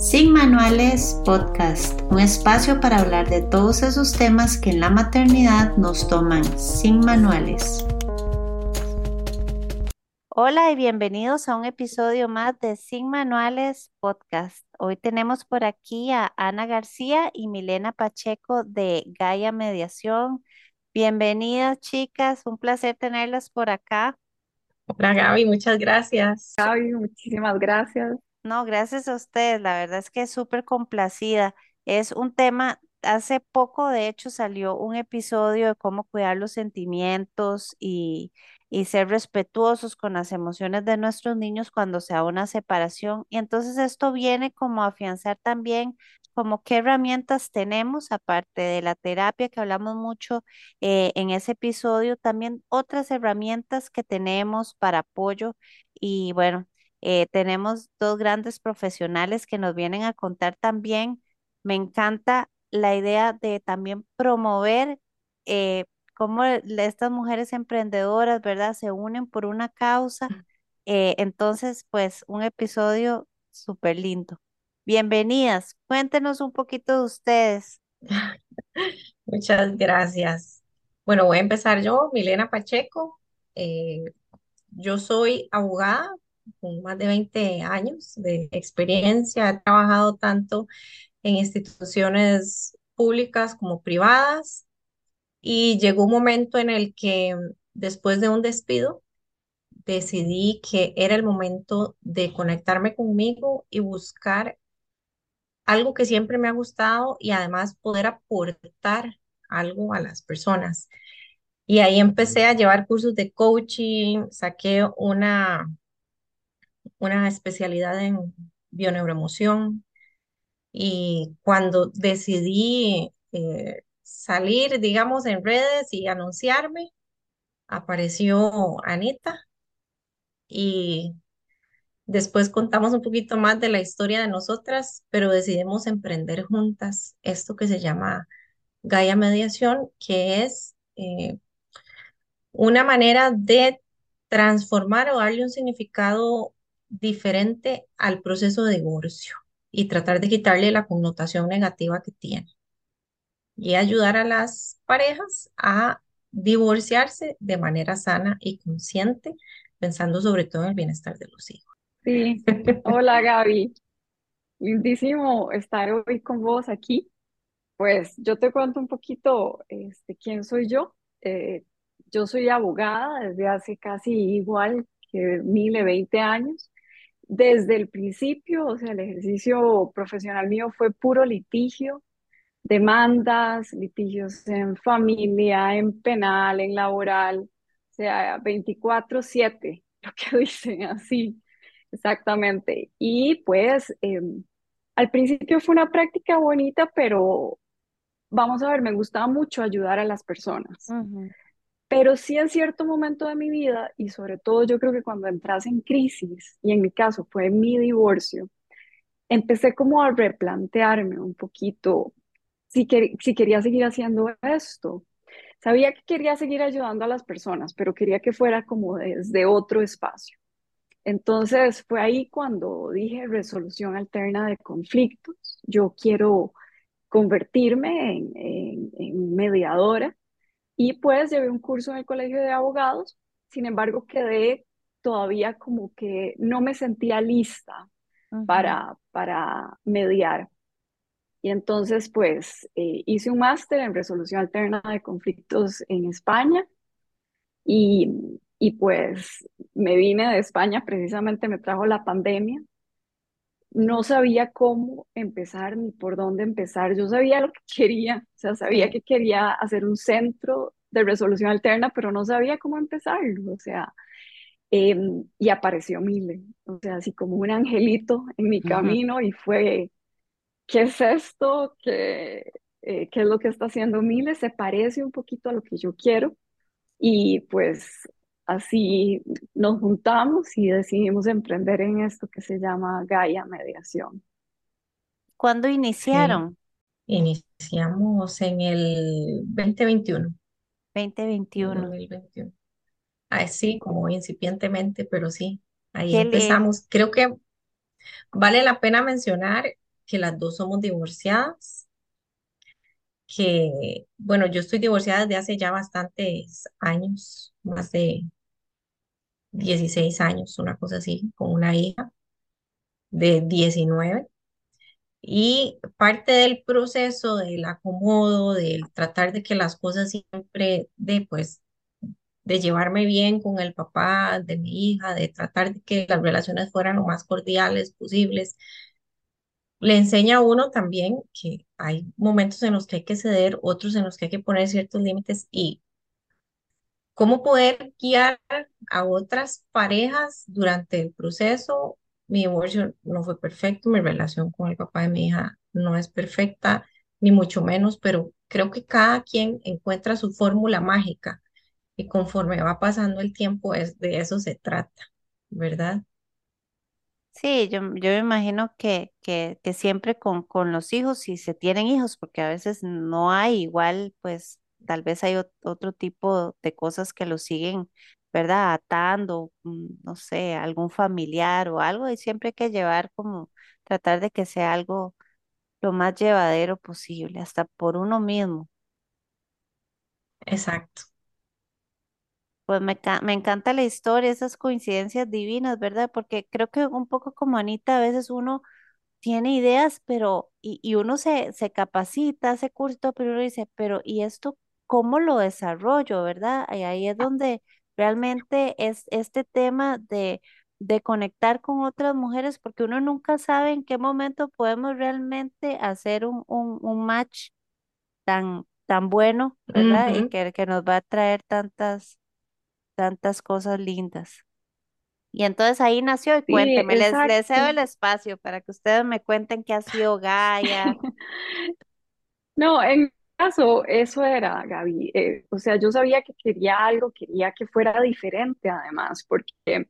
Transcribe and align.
Sin 0.00 0.32
Manuales 0.32 1.20
Podcast, 1.26 2.00
un 2.10 2.20
espacio 2.20 2.80
para 2.80 3.00
hablar 3.00 3.28
de 3.28 3.42
todos 3.42 3.82
esos 3.82 4.16
temas 4.16 4.56
que 4.56 4.70
en 4.70 4.80
la 4.80 4.88
maternidad 4.88 5.76
nos 5.76 6.08
toman 6.08 6.42
sin 6.58 7.00
manuales. 7.00 7.86
Hola 10.30 10.70
y 10.70 10.76
bienvenidos 10.76 11.50
a 11.50 11.56
un 11.56 11.66
episodio 11.66 12.28
más 12.28 12.58
de 12.60 12.76
Sin 12.76 13.10
Manuales 13.10 13.92
Podcast. 14.00 14.66
Hoy 14.78 14.96
tenemos 14.96 15.44
por 15.44 15.64
aquí 15.64 16.10
a 16.12 16.32
Ana 16.38 16.64
García 16.64 17.30
y 17.34 17.48
Milena 17.48 17.92
Pacheco 17.92 18.64
de 18.64 19.04
Gaia 19.18 19.52
Mediación. 19.52 20.42
Bienvenidas 20.94 21.78
chicas, 21.78 22.40
un 22.46 22.56
placer 22.56 22.96
tenerlas 22.96 23.50
por 23.50 23.68
acá. 23.68 24.16
Hola 24.86 25.12
Gaby, 25.12 25.44
muchas 25.44 25.78
gracias. 25.78 26.54
Gaby, 26.56 26.94
muchísimas 26.94 27.58
gracias. 27.58 28.16
No, 28.42 28.64
gracias 28.64 29.06
a 29.08 29.14
ustedes. 29.16 29.60
La 29.60 29.74
verdad 29.78 29.98
es 29.98 30.10
que 30.10 30.22
es 30.22 30.30
súper 30.30 30.64
complacida. 30.64 31.54
Es 31.84 32.12
un 32.12 32.34
tema, 32.34 32.80
hace 33.02 33.40
poco 33.40 33.88
de 33.88 34.08
hecho 34.08 34.30
salió 34.30 34.76
un 34.76 34.96
episodio 34.96 35.68
de 35.68 35.74
cómo 35.74 36.04
cuidar 36.04 36.36
los 36.38 36.52
sentimientos 36.52 37.76
y, 37.78 38.32
y 38.70 38.86
ser 38.86 39.08
respetuosos 39.08 39.94
con 39.96 40.14
las 40.14 40.32
emociones 40.32 40.84
de 40.86 40.96
nuestros 40.96 41.36
niños 41.36 41.70
cuando 41.70 42.00
se 42.00 42.14
da 42.14 42.24
una 42.24 42.46
separación. 42.46 43.26
Y 43.28 43.36
entonces 43.36 43.76
esto 43.78 44.12
viene 44.12 44.52
como 44.52 44.82
a 44.82 44.86
afianzar 44.88 45.38
también 45.42 45.96
como 46.32 46.62
qué 46.62 46.76
herramientas 46.76 47.50
tenemos, 47.50 48.10
aparte 48.12 48.62
de 48.62 48.80
la 48.82 48.94
terapia 48.94 49.48
que 49.50 49.60
hablamos 49.60 49.96
mucho 49.96 50.44
eh, 50.80 51.12
en 51.14 51.28
ese 51.30 51.52
episodio, 51.52 52.16
también 52.16 52.62
otras 52.68 53.10
herramientas 53.10 53.90
que 53.90 54.02
tenemos 54.04 54.74
para 54.76 55.00
apoyo. 55.00 55.56
Y 55.94 56.32
bueno, 56.32 56.66
eh, 57.02 57.26
tenemos 57.30 57.88
dos 57.98 58.18
grandes 58.18 58.60
profesionales 58.60 59.46
que 59.46 59.58
nos 59.58 59.74
vienen 59.74 60.02
a 60.02 60.12
contar 60.12 60.56
también. 60.60 61.22
Me 61.62 61.74
encanta 61.74 62.50
la 62.70 62.94
idea 62.94 63.32
de 63.32 63.60
también 63.60 64.06
promover 64.16 64.98
eh, 65.46 65.84
cómo 66.14 66.44
estas 66.44 67.10
mujeres 67.10 67.52
emprendedoras, 67.52 68.40
¿verdad? 68.42 68.74
Se 68.74 68.92
unen 68.92 69.26
por 69.26 69.46
una 69.46 69.68
causa. 69.68 70.28
Eh, 70.86 71.14
entonces, 71.18 71.86
pues 71.90 72.24
un 72.26 72.42
episodio 72.42 73.26
súper 73.50 73.98
lindo. 73.98 74.40
Bienvenidas, 74.84 75.76
cuéntenos 75.86 76.40
un 76.40 76.52
poquito 76.52 76.98
de 76.98 77.04
ustedes. 77.04 77.80
Muchas 79.24 79.76
gracias. 79.76 80.62
Bueno, 81.06 81.24
voy 81.24 81.38
a 81.38 81.40
empezar 81.40 81.80
yo, 81.82 82.10
Milena 82.12 82.50
Pacheco. 82.50 83.18
yo 84.70 84.98
soy 84.98 85.48
abogada, 85.50 86.14
con 86.60 86.82
más 86.82 86.98
de 86.98 87.06
20 87.06 87.62
años 87.62 88.14
de 88.16 88.48
experiencia. 88.52 89.50
He 89.50 89.60
trabajado 89.60 90.16
tanto 90.16 90.66
en 91.22 91.36
instituciones 91.36 92.76
públicas 92.94 93.54
como 93.54 93.82
privadas 93.82 94.66
y 95.40 95.78
llegó 95.78 96.04
un 96.04 96.12
momento 96.12 96.58
en 96.58 96.70
el 96.70 96.94
que 96.94 97.36
después 97.74 98.20
de 98.20 98.28
un 98.28 98.42
despido 98.42 99.02
decidí 99.70 100.60
que 100.68 100.94
era 100.96 101.14
el 101.14 101.22
momento 101.22 101.96
de 102.00 102.32
conectarme 102.32 102.94
conmigo 102.94 103.66
y 103.70 103.80
buscar 103.80 104.58
algo 105.64 105.94
que 105.94 106.04
siempre 106.04 106.38
me 106.38 106.48
ha 106.48 106.52
gustado 106.52 107.16
y 107.20 107.30
además 107.30 107.76
poder 107.80 108.06
aportar 108.06 109.16
algo 109.48 109.94
a 109.94 110.00
las 110.00 110.22
personas. 110.22 110.88
Y 111.66 111.78
ahí 111.80 112.00
empecé 112.00 112.46
a 112.46 112.54
llevar 112.54 112.86
cursos 112.86 113.14
de 113.14 113.32
coaching, 113.32 114.26
saqué 114.30 114.86
una 114.96 115.70
una 116.98 117.28
especialidad 117.28 118.00
en 118.00 118.34
bioneuroemoción. 118.70 119.84
Y 120.72 121.36
cuando 121.42 121.86
decidí 121.94 123.12
eh, 123.32 123.82
salir, 124.02 124.80
digamos, 124.80 125.26
en 125.26 125.44
redes 125.44 125.88
y 125.92 126.06
anunciarme, 126.08 126.90
apareció 127.68 128.76
Anita. 128.84 129.46
Y 130.48 131.14
después 132.06 132.50
contamos 132.50 132.92
un 132.92 133.02
poquito 133.02 133.36
más 133.38 133.60
de 133.60 133.68
la 133.68 133.80
historia 133.80 134.20
de 134.20 134.28
nosotras, 134.28 135.04
pero 135.10 135.30
decidimos 135.30 135.86
emprender 135.86 136.44
juntas 136.44 137.16
esto 137.22 137.56
que 137.56 137.68
se 137.68 137.80
llama 137.80 138.28
Gaia 138.82 139.16
Mediación, 139.16 139.90
que 139.98 140.42
es 140.44 140.76
eh, 140.96 141.38
una 142.52 142.84
manera 142.84 143.30
de 143.32 143.80
transformar 144.28 145.10
o 145.10 145.18
darle 145.18 145.42
un 145.42 145.50
significado 145.50 146.54
diferente 146.90 147.86
al 147.96 148.20
proceso 148.20 148.64
de 148.64 148.76
divorcio 148.76 149.36
y 149.70 149.88
tratar 149.88 150.20
de 150.20 150.28
quitarle 150.28 150.70
la 150.72 150.86
connotación 150.86 151.48
negativa 151.48 152.02
que 152.02 152.12
tiene 152.12 152.52
y 153.56 153.74
ayudar 153.74 154.16
a 154.16 154.24
las 154.24 154.80
parejas 154.86 155.50
a 155.56 156.00
divorciarse 156.32 157.36
de 157.40 157.58
manera 157.58 157.96
sana 157.96 158.36
y 158.40 158.58
consciente, 158.58 159.34
pensando 159.78 160.20
sobre 160.20 160.44
todo 160.44 160.64
en 160.64 160.70
el 160.70 160.74
bienestar 160.74 161.18
de 161.18 161.28
los 161.28 161.50
hijos. 161.50 161.76
Sí, 162.02 162.42
hola 162.84 163.20
Gaby, 163.20 163.74
lindísimo 164.58 165.52
estar 165.52 165.92
hoy 165.92 166.20
con 166.20 166.40
vos 166.40 166.68
aquí. 166.68 167.10
Pues 167.76 168.14
yo 168.16 168.38
te 168.38 168.52
cuento 168.52 168.80
un 168.80 168.88
poquito 168.88 169.64
este, 169.68 170.16
quién 170.16 170.44
soy 170.44 170.68
yo. 170.68 170.94
Eh, 171.22 171.64
yo 172.10 172.26
soy 172.26 172.48
abogada 172.48 173.20
desde 173.20 173.48
hace 173.48 173.76
casi 173.76 174.12
igual 174.12 174.86
que 175.10 175.40
mil, 175.42 175.82
veinte 175.84 176.18
años 176.18 176.69
desde 177.30 177.76
el 177.76 177.88
principio, 177.88 178.66
o 178.66 178.76
sea, 178.76 178.90
el 178.90 178.98
ejercicio 178.98 179.92
profesional 179.94 180.48
mío 180.48 180.70
fue 180.76 180.90
puro 180.90 181.24
litigio, 181.24 182.02
demandas, 182.64 183.72
litigios 183.72 184.46
en 184.48 184.76
familia, 184.76 185.76
en 185.76 186.02
penal, 186.02 186.58
en 186.58 186.74
laboral, 186.74 187.38
o 187.42 187.48
sea, 187.92 188.38
24/7, 188.40 189.84
lo 190.02 190.10
que 190.16 190.38
dicen 190.38 190.82
así, 190.82 191.40
exactamente. 191.92 192.90
Y 192.98 193.36
pues 193.46 193.94
em, 194.00 194.42
al 194.96 195.10
principio 195.10 195.60
fue 195.60 195.74
una 195.74 195.88
práctica 195.88 196.36
bonita, 196.36 196.90
pero 196.92 197.60
vamos 198.28 198.60
a 198.64 198.70
ver, 198.70 198.82
me 198.82 198.92
gustaba 198.92 199.28
mucho 199.28 199.62
ayudar 199.62 200.00
a 200.00 200.04
las 200.04 200.24
personas. 200.24 200.88
Pero 201.90 202.16
sí 202.16 202.38
en 202.38 202.48
cierto 202.48 202.84
momento 202.84 203.26
de 203.26 203.34
mi 203.34 203.50
vida, 203.50 203.92
y 203.96 204.10
sobre 204.10 204.38
todo 204.38 204.62
yo 204.62 204.78
creo 204.78 204.92
que 204.92 205.02
cuando 205.02 205.26
entras 205.26 205.66
en 205.66 205.80
crisis, 205.80 206.56
y 206.62 206.70
en 206.72 206.82
mi 206.82 206.92
caso 206.92 207.26
fue 207.32 207.50
mi 207.50 207.78
divorcio, 207.78 208.48
empecé 209.28 209.74
como 209.74 210.00
a 210.02 210.12
replantearme 210.12 211.20
un 211.20 211.34
poquito 211.34 212.12
si, 212.68 212.86
quería 212.86 213.60
seguir 213.62 213.84
haciendo 213.84 214.30
esto. 214.42 215.04
Sabía 215.60 215.92
que 215.92 216.02
quería 216.06 216.36
seguir 216.36 216.62
ayudando 216.62 217.04
a 217.06 217.08
las 217.08 217.24
personas, 217.24 217.74
pero 217.74 217.92
quería 217.92 218.20
que 218.20 218.32
fuera 218.32 218.64
como 218.64 218.96
desde 218.96 219.46
otro 219.46 219.82
espacio. 219.82 220.38
Entonces 221.04 221.84
fue 221.88 222.00
ahí 222.00 222.28
cuando 222.30 222.90
dije 222.92 223.26
resolución 223.26 223.96
alterna 223.96 224.46
de 224.46 224.58
conflictos. 224.58 225.58
Yo 225.64 225.96
quiero 226.00 226.52
convertirme 227.08 228.18
en 228.36 229.34
mediadora 229.34 230.16
y 230.82 230.94
pues 230.94 231.30
llevé 231.30 231.50
un 231.50 231.58
curso 231.58 231.90
en 231.90 231.98
el 231.98 232.06
colegio 232.06 232.40
de 232.40 232.52
abogados, 232.52 233.18
sin 233.50 233.66
embargo 233.66 234.06
quedé 234.06 234.64
todavía 235.02 235.58
como 235.58 235.92
que 235.94 236.34
no 236.38 236.62
me 236.62 236.72
sentía 236.72 237.20
lista 237.20 237.86
para, 238.46 238.96
para 239.10 239.78
mediar. 239.84 240.48
Y 241.42 241.50
entonces 241.50 242.08
pues 242.08 242.66
eh, 242.76 243.02
hice 243.04 243.30
un 243.30 243.40
máster 243.40 243.80
en 243.80 243.92
resolución 243.94 244.40
alterna 244.40 244.80
de 244.90 245.02
conflictos 245.02 245.84
en 245.86 246.06
España 246.06 246.66
y, 247.62 248.40
y 248.58 248.70
pues 248.78 249.46
me 249.74 249.96
vine 249.96 250.32
de 250.32 250.38
España, 250.38 250.82
precisamente 250.86 251.46
me 251.46 251.58
trajo 251.58 251.84
la 251.84 252.04
pandemia 252.04 252.58
no 253.72 254.02
sabía 254.02 254.50
cómo 254.52 255.06
empezar 255.14 255.76
ni 255.76 255.92
por 255.92 256.16
dónde 256.16 256.42
empezar. 256.42 256.96
Yo 256.96 257.08
sabía 257.08 257.40
lo 257.40 257.52
que 257.52 257.60
quería, 257.74 258.24
o 258.26 258.38
sea, 258.38 258.54
sabía 258.56 258.90
que 258.90 259.00
quería 259.02 259.50
hacer 259.52 259.84
un 259.84 259.96
centro 259.96 260.74
de 260.90 261.04
resolución 261.04 261.50
alterna, 261.50 261.90
pero 261.90 262.12
no 262.12 262.24
sabía 262.24 262.58
cómo 262.58 262.78
empezarlo, 262.78 263.52
o 263.52 263.58
sea, 263.58 263.94
em, 264.70 265.24
y 265.38 265.48
apareció 265.50 266.00
Mile, 266.00 266.42
o 266.64 266.78
sea, 266.82 266.96
así 266.96 267.12
como 267.12 267.36
un 267.36 267.50
angelito 267.50 268.24
en 268.36 268.48
mi 268.48 268.60
camino 268.60 269.20
y 269.20 269.32
fue, 269.32 269.90
¿qué 270.66 270.82
es 270.82 271.00
esto? 271.00 271.76
¿Qué, 271.82 272.52
eh, 272.82 273.08
¿Qué 273.10 273.20
es 273.22 273.26
lo 273.26 273.38
que 273.38 273.48
está 273.48 273.66
haciendo 273.66 274.02
Mile? 274.02 274.34
Se 274.34 274.50
parece 274.50 275.04
un 275.04 275.12
poquito 275.12 275.50
a 275.50 275.52
lo 275.52 275.62
que 275.62 275.76
yo 275.76 275.94
quiero 275.96 276.36
y 276.98 277.40
pues 277.40 278.08
Así 278.50 279.22
nos 279.54 279.78
juntamos 279.78 280.58
y 280.58 280.70
decidimos 280.70 281.28
emprender 281.28 281.80
en 281.82 282.00
esto 282.00 282.26
que 282.26 282.40
se 282.40 282.58
llama 282.58 283.04
Gaia 283.06 283.44
Mediación. 283.44 284.24
¿Cuándo 285.36 285.68
iniciaron? 285.68 286.56
Iniciamos 287.06 288.40
en 288.40 288.60
el 288.60 289.42
2021. 289.44 290.34
2021. 290.96 291.80
2021. 291.80 292.52
Así 293.28 293.78
como 293.78 294.08
incipientemente, 294.08 295.04
pero 295.04 295.30
sí, 295.30 295.62
ahí 295.92 296.16
empezamos. 296.16 296.86
Creo 296.88 297.12
que 297.12 297.32
vale 298.32 298.64
la 298.64 298.80
pena 298.80 299.00
mencionar 299.00 299.76
que 300.06 300.18
las 300.18 300.36
dos 300.36 300.56
somos 300.56 300.80
divorciadas, 300.80 301.88
que, 303.28 304.08
bueno, 304.18 304.46
yo 304.46 304.58
estoy 304.58 304.80
divorciada 304.80 305.20
desde 305.20 305.36
hace 305.36 305.56
ya 305.56 305.70
bastantes 305.70 306.64
años, 306.80 307.54
más 307.62 307.92
de 307.92 308.24
16 309.52 310.20
años, 310.20 310.58
una 310.58 310.76
cosa 310.76 310.96
así, 310.98 311.32
con 311.36 311.52
una 311.52 311.74
hija 311.76 312.12
de 313.10 313.42
19. 313.42 314.26
Y 315.22 315.78
parte 315.98 316.32
del 316.32 316.62
proceso 316.66 317.36
del 317.36 317.64
acomodo, 317.66 318.54
del 318.54 318.90
tratar 318.92 319.32
de 319.32 319.42
que 319.42 319.54
las 319.56 319.76
cosas 319.78 320.10
siempre, 320.10 320.88
de 320.96 321.26
pues, 321.28 321.62
de 322.44 322.60
llevarme 322.60 323.06
bien 323.06 323.40
con 323.42 323.60
el 323.60 323.74
papá 323.74 324.40
de 324.40 324.58
mi 324.58 324.92
hija, 324.92 325.14
de 325.14 325.28
tratar 325.28 325.74
de 325.74 325.80
que 325.82 326.06
las 326.08 326.22
relaciones 326.22 326.72
fueran 326.72 326.96
lo 326.96 327.06
más 327.06 327.24
cordiales 327.24 327.92
posibles, 327.94 328.56
le 329.80 329.96
enseña 329.96 330.36
a 330.38 330.40
uno 330.42 330.70
también 330.70 331.20
que 331.32 331.66
hay 331.78 332.06
momentos 332.16 332.62
en 332.62 332.72
los 332.74 332.86
que 332.86 332.96
hay 332.96 333.04
que 333.04 333.16
ceder, 333.16 333.58
otros 333.62 333.94
en 333.96 334.04
los 334.04 334.16
que 334.16 334.26
hay 334.26 334.30
que 334.30 334.38
poner 334.40 334.68
ciertos 334.68 335.02
límites 335.02 335.48
y 335.50 335.80
cómo 337.20 337.42
poder 337.44 337.92
guiar 338.00 338.40
a 338.90 339.04
otras 339.04 339.66
parejas 339.72 340.44
durante 340.48 341.00
el 341.02 341.12
proceso. 341.12 341.98
Mi 342.28 342.40
divorcio 342.40 342.94
no 343.04 343.22
fue 343.24 343.38
perfecto, 343.40 343.90
mi 343.90 344.00
relación 344.00 344.50
con 344.52 344.70
el 344.70 344.76
papá 344.78 345.02
de 345.02 345.10
mi 345.10 345.28
hija 345.28 345.58
no 345.74 345.96
es 345.98 346.08
perfecta, 346.08 346.86
ni 347.20 347.32
mucho 347.32 347.62
menos, 347.62 347.98
pero 347.98 348.32
creo 348.48 348.70
que 348.72 348.86
cada 348.86 349.22
quien 349.24 349.60
encuentra 349.64 350.16
su 350.16 350.32
fórmula 350.32 350.80
mágica 350.80 351.42
y 351.96 352.08
conforme 352.08 352.62
va 352.62 352.80
pasando 352.80 353.20
el 353.20 353.32
tiempo 353.34 353.74
es 353.74 353.98
de 354.00 354.18
eso 354.20 354.38
se 354.40 354.56
trata, 354.56 355.04
¿verdad? 355.50 356.02
Sí, 357.32 357.68
yo, 357.70 357.80
yo 357.94 358.10
me 358.10 358.18
imagino 358.18 358.74
que, 358.76 359.12
que, 359.22 359.58
que 359.62 359.72
siempre 359.72 360.18
con, 360.18 360.42
con 360.42 360.72
los 360.72 360.92
hijos, 360.92 361.20
si 361.20 361.36
se 361.38 361.54
tienen 361.54 361.86
hijos, 361.86 362.16
porque 362.18 362.42
a 362.42 362.48
veces 362.50 362.82
no 362.82 363.32
hay 363.32 363.62
igual, 363.62 364.14
pues 364.20 364.59
tal 364.86 365.02
vez 365.02 365.24
hay 365.24 365.34
ot- 365.34 365.50
otro 365.62 365.92
tipo 365.92 366.56
de 366.62 366.74
cosas 366.74 367.12
que 367.12 367.26
los 367.26 367.42
siguen, 367.44 367.90
¿verdad? 368.32 368.74
Atando, 368.74 369.52
mm, 369.64 369.86
no 370.04 370.16
sé, 370.16 370.54
algún 370.54 370.90
familiar 370.90 371.68
o 371.70 371.80
algo, 371.80 372.08
y 372.08 372.16
siempre 372.16 372.48
hay 372.48 372.52
que 372.54 372.70
llevar 372.70 373.10
como, 373.14 373.50
tratar 373.84 374.20
de 374.20 374.30
que 374.30 374.46
sea 374.46 374.72
algo 374.72 375.14
lo 375.82 375.92
más 375.92 376.14
llevadero 376.16 376.76
posible, 376.78 377.40
hasta 377.40 377.64
por 377.66 377.96
uno 377.96 378.20
mismo. 378.20 378.68
Exacto. 380.46 381.04
Pues 382.66 382.80
me, 382.80 382.98
me 383.22 383.32
encanta 383.32 383.72
la 383.72 383.82
historia, 383.82 384.30
esas 384.30 384.56
coincidencias 384.56 385.28
divinas, 385.30 385.78
¿verdad? 385.78 386.10
Porque 386.12 386.46
creo 386.50 386.68
que 386.70 386.86
un 386.86 387.06
poco 387.08 387.32
como 387.34 387.58
Anita, 387.58 387.96
a 387.98 388.00
veces 388.00 388.30
uno 388.30 388.62
tiene 389.20 389.54
ideas, 389.56 390.02
pero, 390.06 390.50
y, 390.62 390.80
y 390.82 390.96
uno 390.96 391.16
se, 391.18 391.52
se 391.54 391.72
capacita, 391.72 392.52
hace 392.52 392.70
curso, 392.70 393.12
pero 393.14 393.32
uno 393.32 393.40
dice, 393.42 393.68
pero 393.76 394.00
¿y 394.04 394.22
esto 394.22 394.58
cómo 394.90 395.20
lo 395.20 395.38
desarrollo, 395.38 396.24
verdad? 396.24 396.66
Y 396.72 396.82
ahí 396.84 397.08
es 397.08 397.16
donde 397.16 397.62
realmente 397.96 398.74
es 398.78 399.04
este 399.12 399.44
tema 399.44 399.98
de, 399.98 400.42
de 400.80 401.00
conectar 401.02 401.60
con 401.62 401.82
otras 401.84 402.14
mujeres, 402.16 402.58
porque 402.58 402.84
uno 402.84 403.00
nunca 403.00 403.38
sabe 403.38 403.72
en 403.72 403.84
qué 403.84 403.98
momento 403.98 404.48
podemos 404.50 404.96
realmente 404.98 405.76
hacer 405.80 406.26
un, 406.26 406.44
un, 406.48 406.78
un 406.82 407.06
match 407.06 407.50
tan, 408.24 408.64
tan 408.86 409.10
bueno, 409.10 409.58
¿verdad? 409.74 410.12
Y 410.14 410.24
que, 410.26 410.52
que 410.52 410.66
nos 410.66 410.84
va 410.84 410.96
a 410.98 411.00
traer 411.02 411.42
tantas, 411.44 412.18
tantas 412.96 413.42
cosas 413.42 413.80
lindas. 413.80 414.44
Y 415.32 415.44
entonces 415.44 415.80
ahí 415.80 416.02
nació 416.02 416.36
y 416.38 416.42
Sí, 416.46 416.54
cuénteme, 416.82 416.96
les, 416.96 417.22
les 417.22 417.46
cedo 417.46 417.68
el 417.68 417.78
espacio 417.78 418.36
para 418.38 418.60
que 418.62 418.70
ustedes 418.72 419.04
me 419.04 419.20
cuenten 419.22 419.64
qué 419.64 419.74
ha 419.74 419.82
sido 419.82 420.18
Gaia. 420.18 420.98
No, 422.56 422.82
en 422.82 423.10
caso, 423.44 423.84
eso 423.86 424.24
era, 424.24 424.64
Gaby. 424.66 425.10
Eh, 425.14 425.46
o 425.50 425.58
sea, 425.58 425.76
yo 425.76 425.90
sabía 425.92 426.22
que 426.22 426.34
quería 426.34 426.76
algo, 426.78 427.12
quería 427.12 427.52
que 427.52 427.66
fuera 427.66 428.00
diferente 428.02 428.68
además, 428.70 429.24
porque 429.28 429.86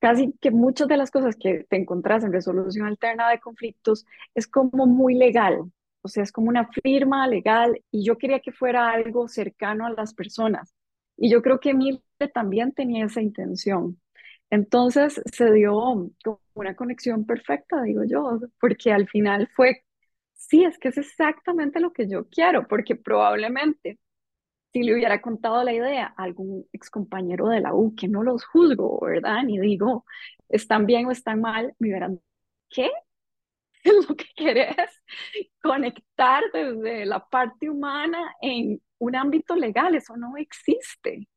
casi 0.00 0.32
que 0.40 0.50
muchas 0.50 0.88
de 0.88 0.96
las 0.96 1.10
cosas 1.10 1.36
que 1.36 1.64
te 1.68 1.76
encontrás 1.76 2.24
en 2.24 2.32
resolución 2.32 2.86
alterna 2.86 3.30
de 3.30 3.40
conflictos 3.40 4.06
es 4.34 4.46
como 4.48 4.86
muy 4.86 5.14
legal, 5.14 5.60
o 6.02 6.08
sea, 6.08 6.22
es 6.22 6.32
como 6.32 6.48
una 6.48 6.68
firma 6.84 7.26
legal 7.28 7.80
y 7.90 8.04
yo 8.04 8.18
quería 8.18 8.40
que 8.40 8.52
fuera 8.52 8.90
algo 8.90 9.28
cercano 9.28 9.86
a 9.86 9.90
las 9.92 10.14
personas. 10.14 10.74
Y 11.16 11.30
yo 11.30 11.42
creo 11.42 11.60
que 11.60 11.74
Mile 11.74 12.02
también 12.34 12.72
tenía 12.72 13.06
esa 13.06 13.22
intención. 13.22 14.00
Entonces 14.50 15.20
se 15.32 15.52
dio 15.52 15.74
como 16.24 16.40
una 16.54 16.76
conexión 16.76 17.26
perfecta, 17.26 17.82
digo 17.82 18.04
yo, 18.04 18.38
porque 18.60 18.92
al 18.92 19.08
final 19.08 19.48
fue, 19.56 19.84
sí, 20.36 20.64
es 20.64 20.78
que 20.78 20.88
es 20.88 20.98
exactamente 20.98 21.80
lo 21.80 21.92
que 21.92 22.08
yo 22.08 22.28
quiero, 22.28 22.66
porque 22.68 22.96
probablemente 22.96 23.98
si 24.72 24.82
le 24.82 24.94
hubiera 24.94 25.22
contado 25.22 25.64
la 25.64 25.72
idea 25.72 26.14
a 26.16 26.24
algún 26.24 26.66
excompañero 26.72 27.48
de 27.48 27.60
la 27.60 27.74
U, 27.74 27.94
que 27.96 28.08
no 28.08 28.22
los 28.22 28.44
juzgo, 28.44 29.00
¿verdad? 29.00 29.42
Ni 29.44 29.58
digo, 29.58 30.04
están 30.48 30.86
bien 30.86 31.06
o 31.06 31.12
están 31.12 31.40
mal, 31.40 31.74
me 31.78 31.88
hubieran, 31.88 32.20
¿qué 32.68 32.90
lo 34.08 34.16
que 34.16 34.26
querés? 34.36 35.02
Conectar 35.62 36.44
desde 36.52 37.06
la 37.06 37.26
parte 37.26 37.70
humana 37.70 38.34
en 38.40 38.80
un 38.98 39.16
ámbito 39.16 39.56
legal, 39.56 39.94
eso 39.94 40.16
no 40.16 40.36
existe. 40.36 41.28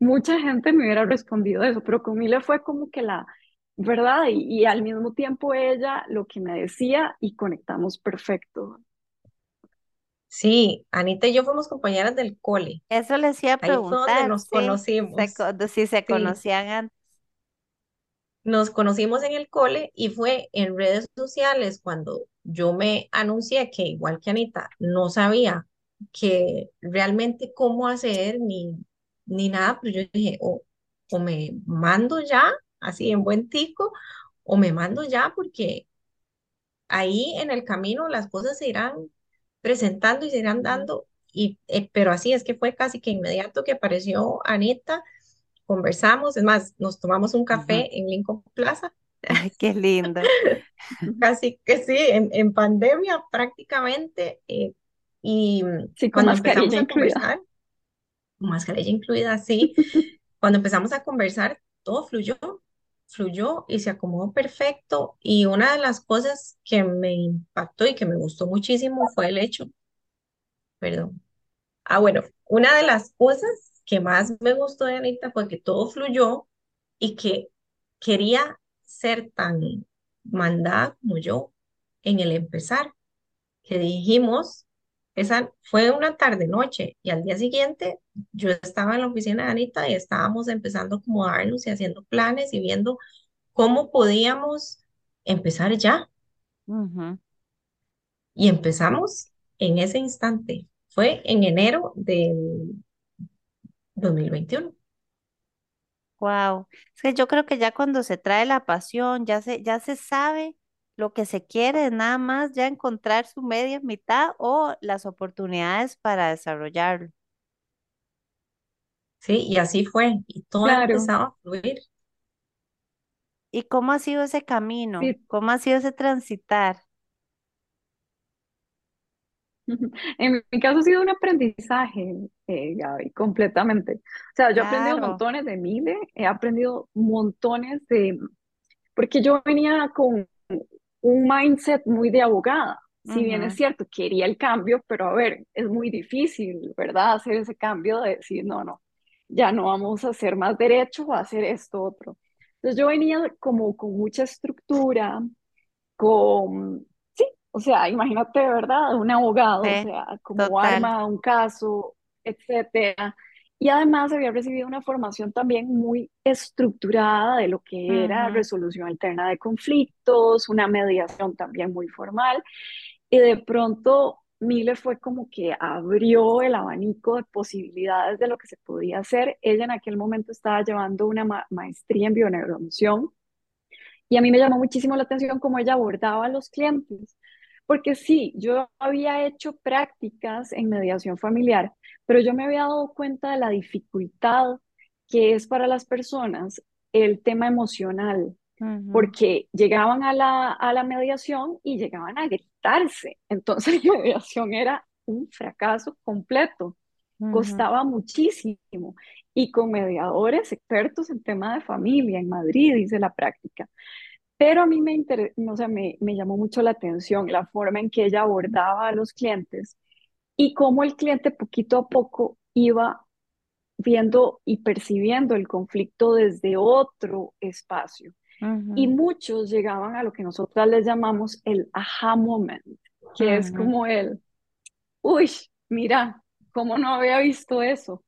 Mucha 0.00 0.38
gente 0.38 0.72
me 0.72 0.84
hubiera 0.84 1.04
respondido 1.06 1.62
eso, 1.64 1.82
pero 1.82 2.02
con 2.02 2.18
Mile 2.18 2.40
fue 2.40 2.62
como 2.62 2.90
que 2.90 3.02
la, 3.02 3.26
¿verdad? 3.76 4.24
Y, 4.30 4.62
y 4.62 4.64
al 4.66 4.82
mismo 4.82 5.12
tiempo 5.14 5.54
ella 5.54 6.04
lo 6.08 6.26
que 6.26 6.40
me 6.40 6.60
decía 6.60 7.16
y 7.20 7.36
conectamos 7.36 7.98
perfecto. 7.98 8.80
Sí, 10.28 10.86
Anita 10.90 11.26
y 11.28 11.34
yo 11.34 11.44
fuimos 11.44 11.68
compañeras 11.68 12.16
del 12.16 12.38
cole. 12.40 12.82
Eso 12.88 13.16
les 13.18 13.42
iba 13.42 13.54
a 13.54 13.58
Ahí 13.60 13.78
fue 13.88 13.98
donde 13.98 14.24
preguntar, 14.24 14.24
nos 14.24 14.46
sí, 14.50 14.84
se 15.16 15.28
conocimos. 15.28 15.44
si 15.68 15.86
se 15.86 16.06
Sí, 16.06 16.06
conocían 16.06 16.68
antes. 16.68 16.96
nos 18.44 18.70
conocimos 18.70 19.22
en 19.22 19.32
el 19.32 19.48
cole 19.48 19.90
y 19.94 20.10
fue 20.10 20.48
en 20.52 20.76
redes 20.76 21.06
sociales 21.16 21.80
cuando 21.82 22.24
yo 22.42 22.72
me 22.74 23.08
anuncié 23.12 23.70
que 23.70 23.82
igual 23.84 24.20
que 24.20 24.30
Anita, 24.30 24.68
no 24.78 25.08
sabía 25.10 25.66
que 26.12 26.70
realmente 26.82 27.52
cómo 27.54 27.88
hacer 27.88 28.38
ni, 28.40 28.76
ni 29.26 29.48
nada, 29.48 29.78
pero 29.80 29.94
yo 30.02 30.08
dije, 30.12 30.38
o, 30.42 30.62
o 31.10 31.18
me 31.18 31.52
mando 31.66 32.20
ya, 32.20 32.52
así 32.84 33.10
en 33.10 33.24
buen 33.24 33.48
tico, 33.50 33.92
o 34.44 34.56
me 34.56 34.72
mando 34.72 35.04
ya 35.04 35.32
porque 35.36 35.88
ahí 36.88 37.34
en 37.38 37.50
el 37.50 37.64
camino 37.64 38.08
las 38.08 38.28
cosas 38.28 38.58
se 38.58 38.68
irán 38.68 39.10
presentando 39.60 40.26
y 40.26 40.30
se 40.30 40.38
irán 40.38 40.62
dando, 40.62 41.06
y, 41.32 41.58
eh, 41.68 41.88
pero 41.92 42.12
así 42.12 42.32
es 42.32 42.44
que 42.44 42.54
fue 42.54 42.74
casi 42.76 43.00
que 43.00 43.10
inmediato 43.10 43.64
que 43.64 43.72
apareció 43.72 44.40
Anita, 44.46 45.02
conversamos, 45.66 46.36
es 46.36 46.44
más, 46.44 46.74
nos 46.78 47.00
tomamos 47.00 47.34
un 47.34 47.44
café 47.46 47.96
en 47.98 48.08
Lincoln 48.08 48.42
Plaza, 48.54 48.94
Ay, 49.28 49.50
qué 49.58 49.74
lindo. 49.74 50.30
casi 51.18 51.60
que 51.64 51.78
sí, 51.84 51.96
en, 51.96 52.28
en 52.32 52.52
pandemia 52.52 53.22
prácticamente, 53.30 54.40
eh, 54.48 54.72
y 55.22 55.62
Sí, 55.96 56.10
con 56.10 56.24
cuando 56.24 56.32
empezamos 56.32 56.76
a 56.76 56.84
incluida. 56.84 56.86
conversar, 56.86 57.40
con 58.38 58.50
mascarilla 58.50 58.90
incluida, 58.90 59.38
sí, 59.38 59.74
cuando 60.40 60.58
empezamos 60.58 60.92
a 60.92 61.04
conversar, 61.04 61.60
todo 61.82 62.06
fluyó, 62.08 62.38
fluyó 63.06 63.64
y 63.68 63.80
se 63.80 63.90
acomodó 63.90 64.32
perfecto. 64.32 65.16
Y 65.22 65.46
una 65.46 65.72
de 65.74 65.78
las 65.80 66.00
cosas 66.00 66.58
que 66.64 66.84
me 66.84 67.14
impactó 67.14 67.86
y 67.86 67.94
que 67.94 68.06
me 68.06 68.16
gustó 68.16 68.46
muchísimo 68.46 69.08
fue 69.14 69.28
el 69.28 69.38
hecho, 69.38 69.66
perdón. 70.78 71.22
Ah, 71.84 71.98
bueno, 72.00 72.22
una 72.46 72.76
de 72.76 72.84
las 72.84 73.12
cosas 73.18 73.50
que 73.86 74.00
más 74.00 74.34
me 74.40 74.54
gustó 74.54 74.86
de 74.86 74.96
Anita 74.96 75.32
fue 75.32 75.48
que 75.48 75.58
todo 75.58 75.90
fluyó 75.90 76.48
y 76.98 77.16
que 77.16 77.48
quería 78.00 78.60
ser 78.84 79.32
tan 79.34 79.86
mandada 80.24 80.96
como 81.00 81.18
yo 81.18 81.52
en 82.02 82.20
el 82.20 82.32
empezar, 82.32 82.94
que 83.64 83.78
dijimos, 83.78 84.63
esa 85.14 85.52
fue 85.62 85.90
una 85.90 86.16
tarde 86.16 86.46
noche 86.48 86.96
y 87.02 87.10
al 87.10 87.22
día 87.24 87.38
siguiente 87.38 88.00
yo 88.32 88.50
estaba 88.50 88.94
en 88.94 89.02
la 89.02 89.06
oficina 89.08 89.44
de 89.46 89.50
Anita 89.52 89.88
y 89.88 89.94
estábamos 89.94 90.48
empezando 90.48 90.96
a 90.96 90.98
acomodarnos 90.98 91.66
y 91.66 91.70
haciendo 91.70 92.04
planes 92.04 92.52
y 92.52 92.60
viendo 92.60 92.98
cómo 93.52 93.90
podíamos 93.90 94.84
empezar 95.24 95.72
ya. 95.78 96.10
Y 98.34 98.48
empezamos 98.48 99.32
en 99.58 99.78
ese 99.78 99.98
instante. 99.98 100.66
Fue 100.88 101.20
en 101.24 101.42
enero 101.44 101.92
del 101.96 102.84
2021. 103.96 104.72
Wow. 106.20 106.68
Es 106.94 107.02
que 107.02 107.14
yo 107.14 107.28
creo 107.28 107.44
que 107.46 107.58
ya 107.58 107.72
cuando 107.72 108.02
se 108.02 108.16
trae 108.16 108.46
la 108.46 108.64
pasión, 108.64 109.26
ya 109.26 109.42
se, 109.42 109.62
ya 109.62 109.80
se 109.80 109.96
sabe 109.96 110.56
lo 110.96 111.12
que 111.12 111.26
se 111.26 111.44
quiere, 111.46 111.86
es 111.86 111.92
nada 111.92 112.18
más 112.18 112.52
ya 112.52 112.66
encontrar 112.66 113.26
su 113.26 113.42
media 113.42 113.80
mitad 113.80 114.30
o 114.38 114.76
las 114.80 115.06
oportunidades 115.06 115.96
para 115.96 116.30
desarrollarlo. 116.30 117.10
Sí, 119.18 119.46
y 119.48 119.56
así 119.56 119.84
fue. 119.86 120.20
Y 120.28 120.42
todo 120.44 120.68
Claro, 120.68 120.84
empezaba 120.84 121.24
a 121.24 121.34
fluir. 121.42 121.78
¿Y 123.50 123.62
cómo 123.64 123.92
ha 123.92 123.98
sido 124.00 124.22
ese 124.22 124.44
camino? 124.44 125.14
sí, 125.14 125.24
¿Cómo 125.28 125.50
ha 125.50 125.58
sido 125.58 125.78
ese 125.78 125.92
transitar? 125.92 126.82
En 130.18 130.42
mi 130.50 130.60
caso 130.60 130.78
ha 130.78 130.82
sido 130.82 131.02
un 131.02 131.10
aprendizaje, 131.10 132.14
eh, 132.46 132.74
Gaby, 132.76 133.10
completamente. 133.12 133.94
O 133.96 134.00
sea, 134.36 134.50
yo 134.52 134.58
he 134.58 134.60
aprendido 134.66 134.98
montones 134.98 135.44
de 135.44 135.56
Mile, 135.56 135.96
he 136.14 136.26
aprendido 136.26 136.88
montones 136.94 137.86
de, 137.88 138.18
porque 138.94 139.22
yo 139.22 139.42
venía 139.44 139.90
con 139.94 140.28
un 141.04 141.24
mindset 141.28 141.86
muy 141.86 142.10
de 142.10 142.22
abogada. 142.22 142.80
Si 143.04 143.24
bien 143.24 143.42
es 143.44 143.56
cierto, 143.56 143.86
quería 143.90 144.26
el 144.26 144.38
cambio, 144.38 144.82
pero 144.88 145.08
a 145.08 145.14
ver, 145.14 145.46
es 145.54 145.68
muy 145.68 145.90
difícil, 145.90 146.72
¿verdad? 146.76 147.14
Hacer 147.14 147.34
ese 147.36 147.56
cambio 147.56 148.00
de 148.02 148.16
decir, 148.16 148.44
no, 148.46 148.64
no, 148.64 148.82
ya 149.28 149.52
no 149.52 149.66
vamos 149.66 150.04
a 150.04 150.10
hacer 150.10 150.36
más 150.36 150.58
derecho, 150.58 151.06
va 151.06 151.18
a 151.18 151.22
hacer 151.22 151.44
esto 151.44 151.82
otro. 151.84 152.18
Entonces 152.56 152.78
yo 152.80 152.88
venía 152.88 153.20
como 153.40 153.76
con 153.76 153.92
mucha 153.96 154.24
estructura, 154.24 155.20
con, 155.96 156.86
sí, 157.14 157.26
o 157.52 157.60
sea, 157.60 157.88
imagínate, 157.88 158.40
¿verdad? 158.40 158.96
Un 158.96 159.10
abogado, 159.10 159.70
o 159.72 159.74
Sí, 159.74 159.76
sea, 159.76 160.06
como 160.22 160.58
total. 160.60 160.60
arma 160.60 161.06
un 161.06 161.18
caso, 161.18 161.96
etcétera. 162.24 163.16
Y 163.64 163.70
además 163.70 164.12
había 164.12 164.30
recibido 164.32 164.68
una 164.68 164.82
formación 164.82 165.32
también 165.32 165.68
muy 165.68 166.10
estructurada 166.22 167.38
de 167.38 167.48
lo 167.48 167.60
que 167.60 168.04
era 168.04 168.28
Ujú, 168.28 168.30
resolución 168.30 168.88
alterna 168.88 169.30
de 169.30 169.38
conflictos, 169.38 170.50
una 170.50 170.68
mediación 170.68 171.34
también 171.36 171.72
muy 171.72 171.88
formal. 171.88 172.44
Y 173.10 173.18
de 173.18 173.38
pronto 173.38 174.20
Miller 174.40 174.76
fue 174.76 174.98
como 175.00 175.28
que 175.30 175.56
abrió 175.58 176.42
el 176.42 176.54
abanico 176.56 177.16
de 177.16 177.24
posibilidades 177.24 178.18
de 178.18 178.28
lo 178.28 178.38
que 178.38 178.48
se 178.48 178.58
podía 178.58 178.98
hacer. 179.00 179.38
Ella 179.42 179.64
en 179.64 179.70
aquel 179.72 179.96
momento 179.96 180.32
estaba 180.32 180.62
llevando 180.64 181.06
una 181.06 181.24
ma 181.24 181.46
maestría 181.50 182.08
en 182.08 182.14
bioneuroemoción 182.14 183.10
y 184.08 184.16
a 184.16 184.20
mí 184.20 184.30
me 184.30 184.38
llamó 184.38 184.58
muchísimo 184.58 184.96
la 184.96 185.04
atención 185.04 185.38
cómo 185.40 185.58
ella 185.58 185.74
abordaba 185.74 186.26
a 186.26 186.28
los 186.28 186.50
clientes, 186.50 187.16
porque 187.66 187.94
sí, 187.94 188.32
yo 188.36 188.70
había 188.78 189.26
hecho 189.26 189.56
prácticas 189.56 190.52
en 190.52 190.68
mediación 190.68 191.18
familiar, 191.18 191.72
pero 192.06 192.20
yo 192.20 192.34
me 192.34 192.44
había 192.44 192.62
dado 192.62 192.92
cuenta 192.94 193.32
de 193.32 193.38
la 193.38 193.50
dificultad 193.50 194.58
que 195.08 195.34
es 195.34 195.46
para 195.46 195.66
las 195.66 195.84
personas 195.86 196.62
el 196.92 197.22
tema 197.22 197.46
emocional, 197.48 198.36
porque 198.90 199.48
llegaban 199.52 200.02
a 200.04 200.12
la, 200.12 200.52
a 200.52 200.72
la 200.72 200.84
mediación 200.84 201.58
y 201.64 201.78
llegaban 201.78 202.18
a 202.18 202.28
gritarse. 202.28 203.18
Entonces 203.28 203.84
la 203.84 203.94
mediación 203.98 204.54
era 204.54 204.86
un 205.06 205.28
fracaso 205.30 205.96
completo, 206.04 206.76
costaba 207.30 207.84
muchísimo. 207.84 208.94
Y 209.34 209.50
con 209.50 209.70
mediadores 209.72 210.52
expertos 210.52 211.10
en 211.10 211.22
tema 211.22 211.54
de 211.54 211.60
familia 211.60 212.20
en 212.20 212.28
Madrid 212.28 212.76
hice 212.76 212.98
la 213.00 213.12
práctica. 213.14 213.68
Pero 214.36 214.62
a 214.62 214.66
mí 214.66 214.80
me, 214.80 214.92
inter- 214.92 215.32
o 215.36 215.56
sea, 215.56 215.68
me, 215.68 215.96
me 216.00 216.16
llamó 216.16 216.36
mucho 216.36 216.62
la 216.62 216.70
atención 216.72 217.30
la 217.30 217.46
forma 217.46 217.80
en 217.80 217.90
que 217.90 218.04
ella 218.06 218.22
abordaba 218.22 218.88
a 218.88 218.92
los 218.92 219.12
clientes 219.12 219.76
y 220.36 220.54
cómo 220.54 220.82
el 220.82 220.96
cliente 220.96 221.30
poquito 221.30 221.78
a 221.78 221.88
poco 221.88 222.38
iba 222.54 223.04
viendo 223.76 224.40
y 224.44 224.58
percibiendo 224.58 225.34
el 225.34 225.48
conflicto 225.48 226.14
desde 226.14 226.56
otro 226.56 227.34
espacio. 227.40 228.12
Y 228.76 228.88
muchos 228.88 229.48
llegaban 229.48 229.96
a 229.96 230.02
lo 230.02 230.12
que 230.12 230.22
nosotras 230.22 230.68
les 230.68 230.84
llamamos 230.84 231.40
el 231.44 231.70
aha 231.72 232.14
moment, 232.16 232.62
que 233.16 233.36
es 233.36 233.50
como 233.50 233.86
el, 233.86 234.20
uy, 235.00 235.30
mira, 235.70 236.22
¿cómo 236.52 236.76
no 236.76 236.94
había 236.94 237.20
visto 237.20 237.62
eso? 237.62 238.04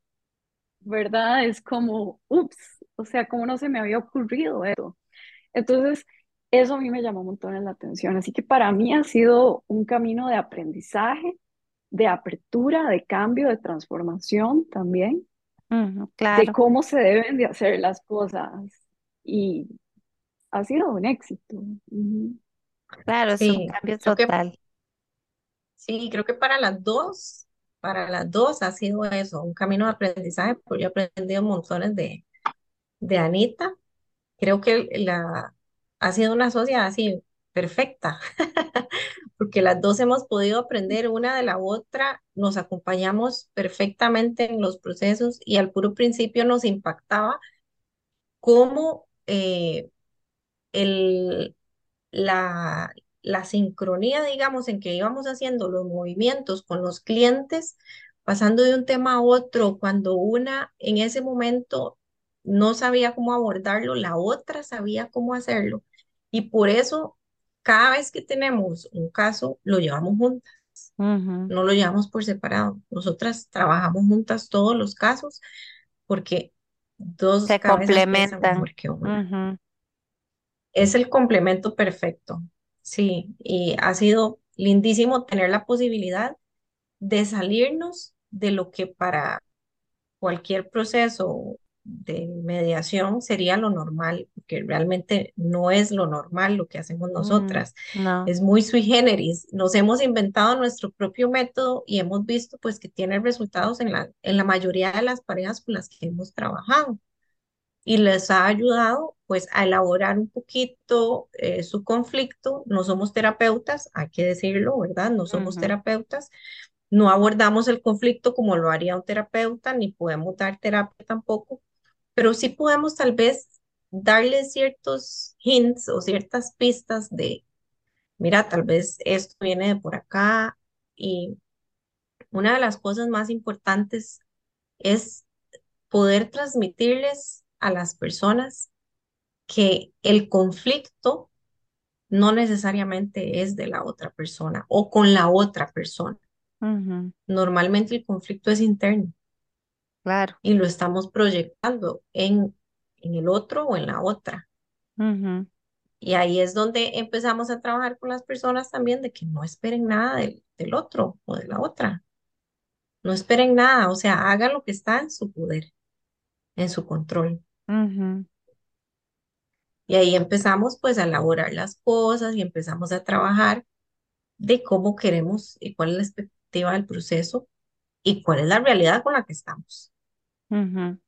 ¿Verdad? 0.80 1.44
Es 1.44 1.62
como, 1.62 2.20
ups, 2.28 2.84
o 2.96 3.04
sea, 3.04 3.26
¿cómo 3.26 3.46
no 3.46 3.56
se 3.56 3.68
me 3.68 3.78
había 3.78 3.98
ocurrido 3.98 4.64
eso? 4.64 4.96
Entonces, 5.54 6.04
eso 6.50 6.74
a 6.74 6.80
mí 6.80 6.90
me 6.90 7.02
llamó 7.02 7.20
un 7.20 7.26
montón 7.26 7.64
la 7.64 7.70
atención. 7.70 8.16
Así 8.16 8.32
que 8.32 8.42
para 8.42 8.70
mí 8.72 8.94
ha 8.94 9.04
sido 9.04 9.64
un 9.68 9.84
camino 9.84 10.28
de 10.28 10.36
aprendizaje, 10.36 11.38
de 11.96 12.06
apertura, 12.08 12.88
de 12.90 13.04
cambio, 13.04 13.48
de 13.48 13.56
transformación 13.58 14.66
también, 14.70 15.26
ujú, 15.70 16.10
de 16.30 16.50
Claro, 16.50 16.52
cómo 16.52 16.82
se 16.82 16.98
deben 16.98 17.36
de 17.36 17.46
hacer 17.46 17.78
las 17.80 18.00
cosas. 18.02 18.50
Y 19.24 19.68
ha 20.52 20.64
sido 20.64 20.90
un 20.92 21.06
éxito. 21.06 21.56
Claro, 23.04 23.32
es 23.32 23.48
un 23.48 23.62
Sí, 23.62 23.66
cambio 23.66 23.98
que 24.14 24.26
total. 24.28 24.58
sí, 25.76 26.08
creo 26.10 26.24
que 26.24 26.34
para 26.34 26.58
las 26.60 26.82
dos, 26.82 27.46
para 27.80 28.08
las 28.10 28.30
dos 28.30 28.62
ha 28.62 28.72
sido 28.72 29.04
eso, 29.04 29.42
un 29.42 29.54
camino 29.54 29.86
de 29.86 29.92
aprendizaje, 29.92 30.56
porque 30.56 30.82
yo 30.84 30.88
he 30.96 31.04
aprendido 31.06 31.42
montones 31.42 31.94
de, 31.94 32.24
de 33.00 33.18
Anita. 33.18 33.74
Creo 34.38 34.60
que 34.62 34.88
la, 34.98 35.54
ha 36.00 36.12
sido 36.12 36.34
una 36.34 36.50
sociedad 36.52 36.86
así 36.86 37.22
perfecta, 37.56 38.20
porque 39.38 39.62
las 39.62 39.80
dos 39.80 40.00
hemos 40.00 40.24
podido 40.26 40.60
aprender 40.60 41.08
una 41.08 41.36
de 41.36 41.42
la 41.42 41.58
otra, 41.58 42.22
nos 42.34 42.56
acompañamos 42.58 43.50
perfectamente 43.54 44.46
en 44.50 44.60
los 44.60 44.78
procesos 44.78 45.40
y 45.44 45.56
al 45.58 45.70
puro 45.72 45.94
principio 45.94 46.44
nos 46.44 46.64
impactaba 46.64 47.40
cómo 48.40 49.06
eh, 49.26 49.90
el, 50.72 51.56
la, 52.12 52.92
la 53.22 53.44
sincronía, 53.44 54.24
digamos, 54.24 54.68
en 54.68 54.80
que 54.80 54.94
íbamos 54.94 55.26
haciendo 55.26 55.70
los 55.70 55.86
movimientos 55.86 56.62
con 56.64 56.82
los 56.82 57.00
clientes, 57.00 57.78
pasando 58.24 58.62
de 58.64 58.74
un 58.74 58.86
tema 58.86 59.14
a 59.16 59.22
otro, 59.22 59.78
cuando 59.78 60.16
una 60.16 60.74
en 60.78 60.98
ese 60.98 61.22
momento 61.22 61.98
no 62.44 62.74
sabía 62.74 63.14
cómo 63.14 63.34
abordarlo, 63.34 63.94
la 63.94 64.16
otra 64.18 64.62
sabía 64.64 65.10
cómo 65.10 65.34
hacerlo. 65.34 65.84
Y 66.30 66.50
por 66.50 66.68
eso, 66.70 67.18
cada 67.66 67.90
vez 67.90 68.12
que 68.12 68.22
tenemos 68.22 68.88
un 68.92 69.10
caso, 69.10 69.58
lo 69.64 69.80
llevamos 69.80 70.16
juntas, 70.16 70.52
no 70.96 71.64
lo 71.64 71.72
llevamos 71.72 72.08
por 72.08 72.24
separado. 72.24 72.80
Nosotras 72.90 73.48
trabajamos 73.50 74.04
juntas 74.06 74.48
todos 74.48 74.76
los 74.76 74.94
casos 74.94 75.40
porque 76.06 76.52
dos 76.96 77.46
Se 77.46 77.58
complementan. 77.58 78.62
que 78.76 78.88
una. 78.88 79.58
Es 80.74 80.94
el 80.94 81.08
complemento 81.08 81.74
perfecto, 81.74 82.40
sí, 82.82 83.34
y 83.40 83.74
ha 83.80 83.94
sido 83.94 84.38
lindísimo 84.54 85.24
tener 85.24 85.50
la 85.50 85.64
posibilidad 85.64 86.36
de 87.00 87.24
salirnos 87.24 88.14
de 88.30 88.52
lo 88.52 88.70
que 88.70 88.86
para 88.86 89.42
cualquier 90.20 90.70
proceso 90.70 91.58
de 91.86 92.26
mediación 92.42 93.22
sería 93.22 93.56
lo 93.56 93.70
normal, 93.70 94.28
porque 94.34 94.62
realmente 94.66 95.32
no 95.36 95.70
es 95.70 95.90
lo 95.90 96.06
normal 96.06 96.56
lo 96.56 96.66
que 96.66 96.78
hacemos 96.78 97.10
mm, 97.10 97.12
nosotras. 97.12 97.74
No. 97.94 98.26
Es 98.26 98.40
muy 98.40 98.62
sui 98.62 98.82
generis. 98.82 99.46
Nos 99.52 99.74
hemos 99.74 100.02
inventado 100.02 100.56
nuestro 100.56 100.90
propio 100.90 101.30
método 101.30 101.84
y 101.86 102.00
hemos 102.00 102.26
visto 102.26 102.58
pues 102.58 102.80
que 102.80 102.88
tiene 102.88 103.20
resultados 103.20 103.80
en 103.80 103.92
la, 103.92 104.10
en 104.22 104.36
la 104.36 104.44
mayoría 104.44 104.92
de 104.92 105.02
las 105.02 105.20
parejas 105.20 105.60
con 105.60 105.74
las 105.74 105.88
que 105.88 106.06
hemos 106.06 106.34
trabajado 106.34 106.98
y 107.84 107.98
les 107.98 108.30
ha 108.32 108.46
ayudado 108.46 109.16
pues 109.26 109.48
a 109.52 109.64
elaborar 109.64 110.18
un 110.18 110.28
poquito 110.28 111.28
eh, 111.32 111.62
su 111.62 111.84
conflicto. 111.84 112.64
No 112.66 112.82
somos 112.82 113.12
terapeutas, 113.12 113.90
hay 113.94 114.10
que 114.10 114.24
decirlo, 114.24 114.78
¿verdad? 114.80 115.10
No 115.12 115.26
somos 115.26 115.56
terapeutas, 115.56 116.30
no 116.90 117.10
abordamos 117.10 117.68
el 117.68 117.80
conflicto 117.82 118.34
como 118.34 118.56
lo 118.56 118.70
haría 118.70 118.96
un 118.96 119.04
terapeuta, 119.04 119.72
ni 119.72 119.92
podemos 119.92 120.36
dar 120.36 120.58
terapia 120.58 121.06
tampoco, 121.06 121.62
pero 122.16 122.32
sí 122.32 122.48
podemos 122.48 122.94
tal 122.96 123.12
vez 123.12 123.60
darle 123.90 124.46
ciertos 124.46 125.36
hints 125.38 125.90
o 125.90 126.00
ciertas 126.00 126.54
pistas 126.56 127.14
de, 127.14 127.44
mira, 128.16 128.48
tal 128.48 128.62
vez 128.62 128.96
esto 129.04 129.36
viene 129.38 129.68
de 129.68 129.76
por 129.76 129.94
acá 129.94 130.56
y 130.96 131.36
una 132.30 132.54
de 132.54 132.60
las 132.60 132.78
cosas 132.78 133.08
más 133.08 133.28
importantes 133.28 134.20
es 134.78 135.26
poder 135.90 136.30
transmitirles 136.30 137.44
a 137.60 137.70
las 137.70 137.94
personas 137.94 138.70
que 139.46 139.92
el 140.02 140.30
conflicto 140.30 141.30
no 142.08 142.32
necesariamente 142.32 143.42
es 143.42 143.56
de 143.56 143.66
la 143.66 143.84
otra 143.84 144.08
persona 144.08 144.64
o 144.68 144.88
con 144.88 145.12
la 145.12 145.28
otra 145.28 145.70
persona. 145.70 146.18
Normalmente 147.26 147.94
el 147.94 148.06
conflicto 148.06 148.50
es 148.50 148.60
interno 148.62 149.12
Claro. 150.06 150.36
y 150.40 150.54
lo 150.54 150.64
estamos 150.64 151.10
proyectando 151.10 152.00
en, 152.12 152.54
en 152.98 153.14
el 153.16 153.28
otro 153.28 153.66
o 153.66 153.76
en 153.76 153.88
la 153.88 154.00
otra. 154.00 154.48
Y 155.98 156.14
ahí 156.14 156.38
es 156.38 156.54
donde 156.54 156.92
empezamos 157.00 157.50
a 157.50 157.60
trabajar 157.60 157.98
con 157.98 158.10
las 158.10 158.22
personas 158.22 158.70
también 158.70 159.02
de 159.02 159.12
que 159.12 159.26
no 159.26 159.42
esperen 159.42 159.86
nada 159.88 160.18
del, 160.18 160.44
del 160.58 160.74
otro 160.74 161.18
o 161.24 161.34
de 161.34 161.48
la 161.48 161.60
otra. 161.60 162.04
No 163.02 163.12
esperen 163.12 163.56
nada, 163.56 163.90
o 163.90 163.96
sea, 163.96 164.30
hagan 164.30 164.52
lo 164.52 164.62
que 164.62 164.70
está 164.70 165.00
en 165.00 165.10
su 165.10 165.32
poder, 165.32 165.72
en 166.56 166.70
su 166.70 166.86
control. 166.86 167.42
Y 169.88 169.96
ahí 169.96 170.14
empezamos 170.14 170.78
pues 170.80 170.98
a 170.98 171.04
elaborar 171.04 171.52
las 171.52 171.80
cosas 171.82 172.36
y 172.36 172.42
empezamos 172.42 172.92
a 172.92 173.02
trabajar 173.02 173.64
de 174.38 174.62
cómo 174.62 174.96
queremos 174.96 175.56
y 175.60 175.74
cuál 175.74 175.90
es 175.90 175.96
la 175.96 176.02
expectativa 176.02 176.72
del 176.72 176.86
proceso 176.86 177.48
y 178.04 178.22
cuál 178.22 178.40
es 178.40 178.46
la 178.46 178.60
realidad 178.60 179.02
con 179.02 179.14
la 179.14 179.24
que 179.24 179.32
estamos. 179.34 179.92
Ujú. 180.50 180.98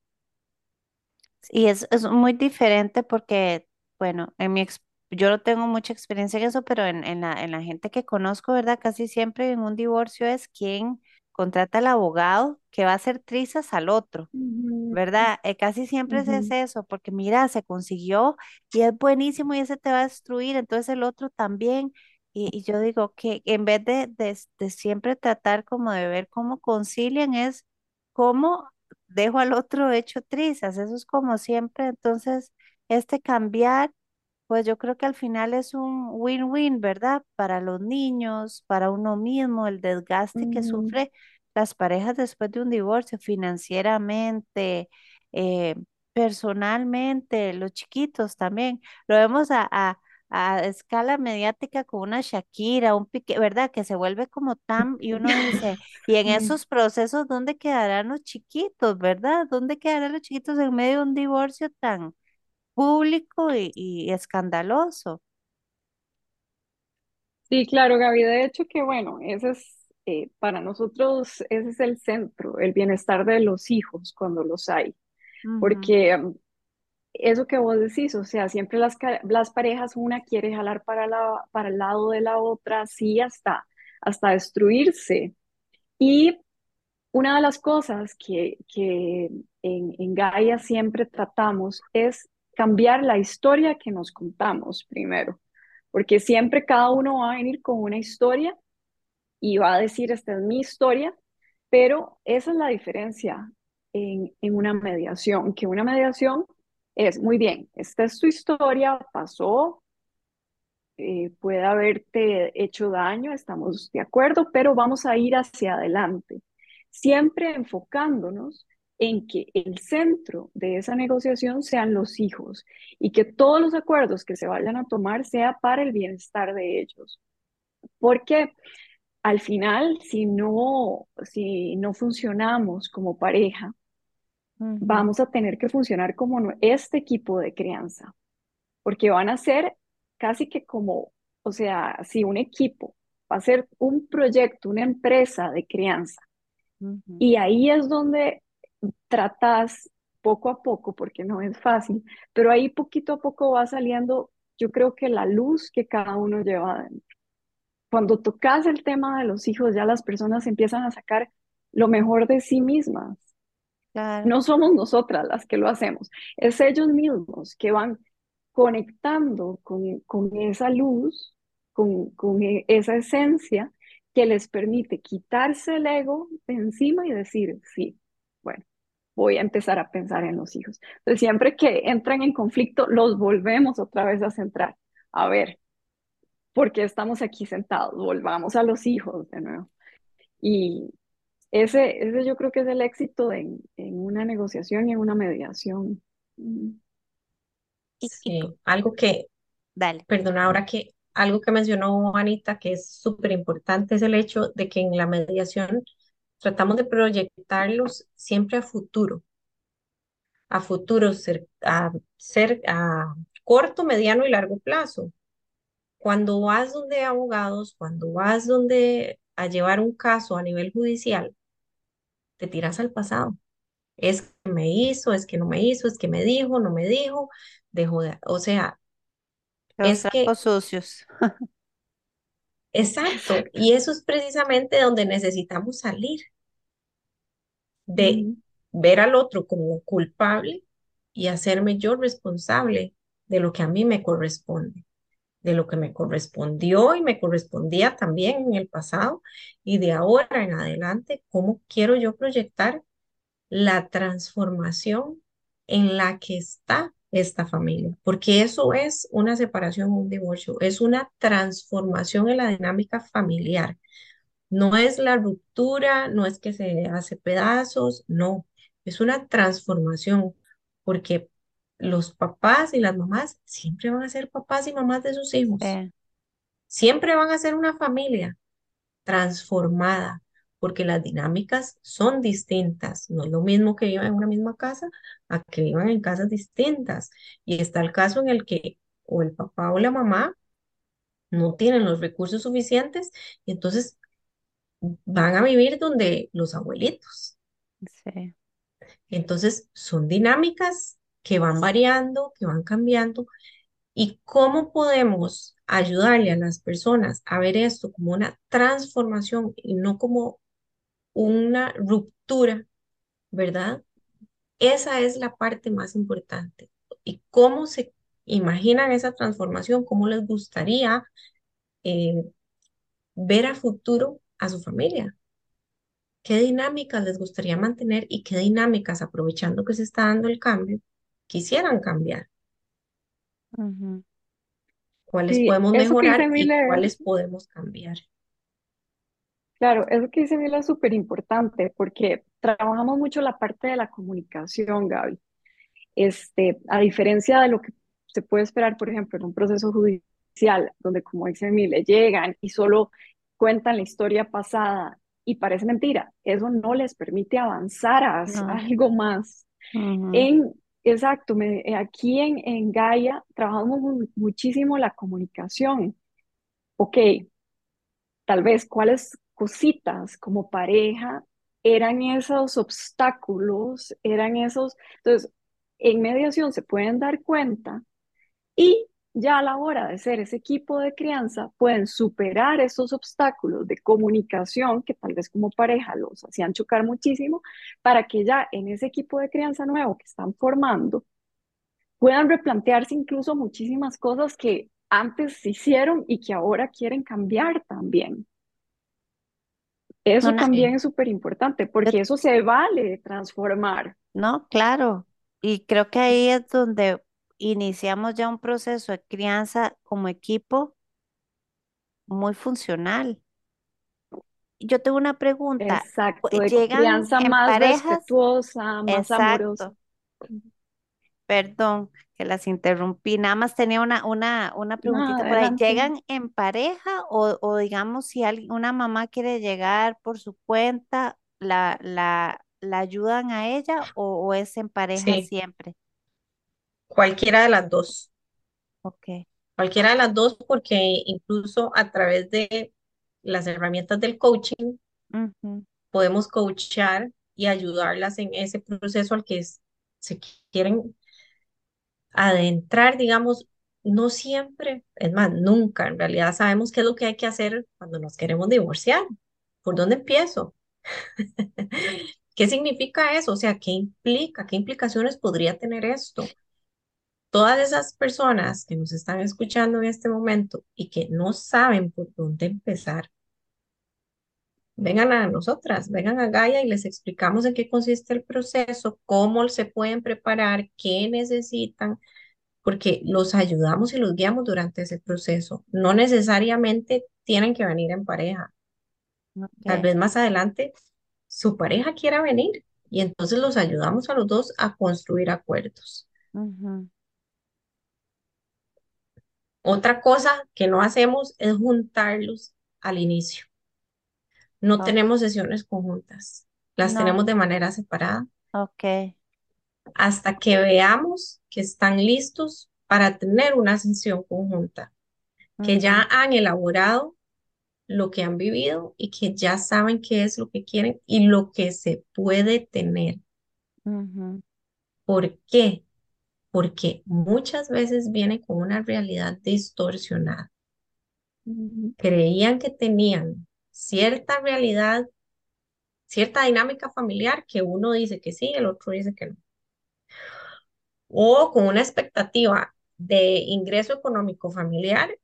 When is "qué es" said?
456.73-456.87, 520.03-520.39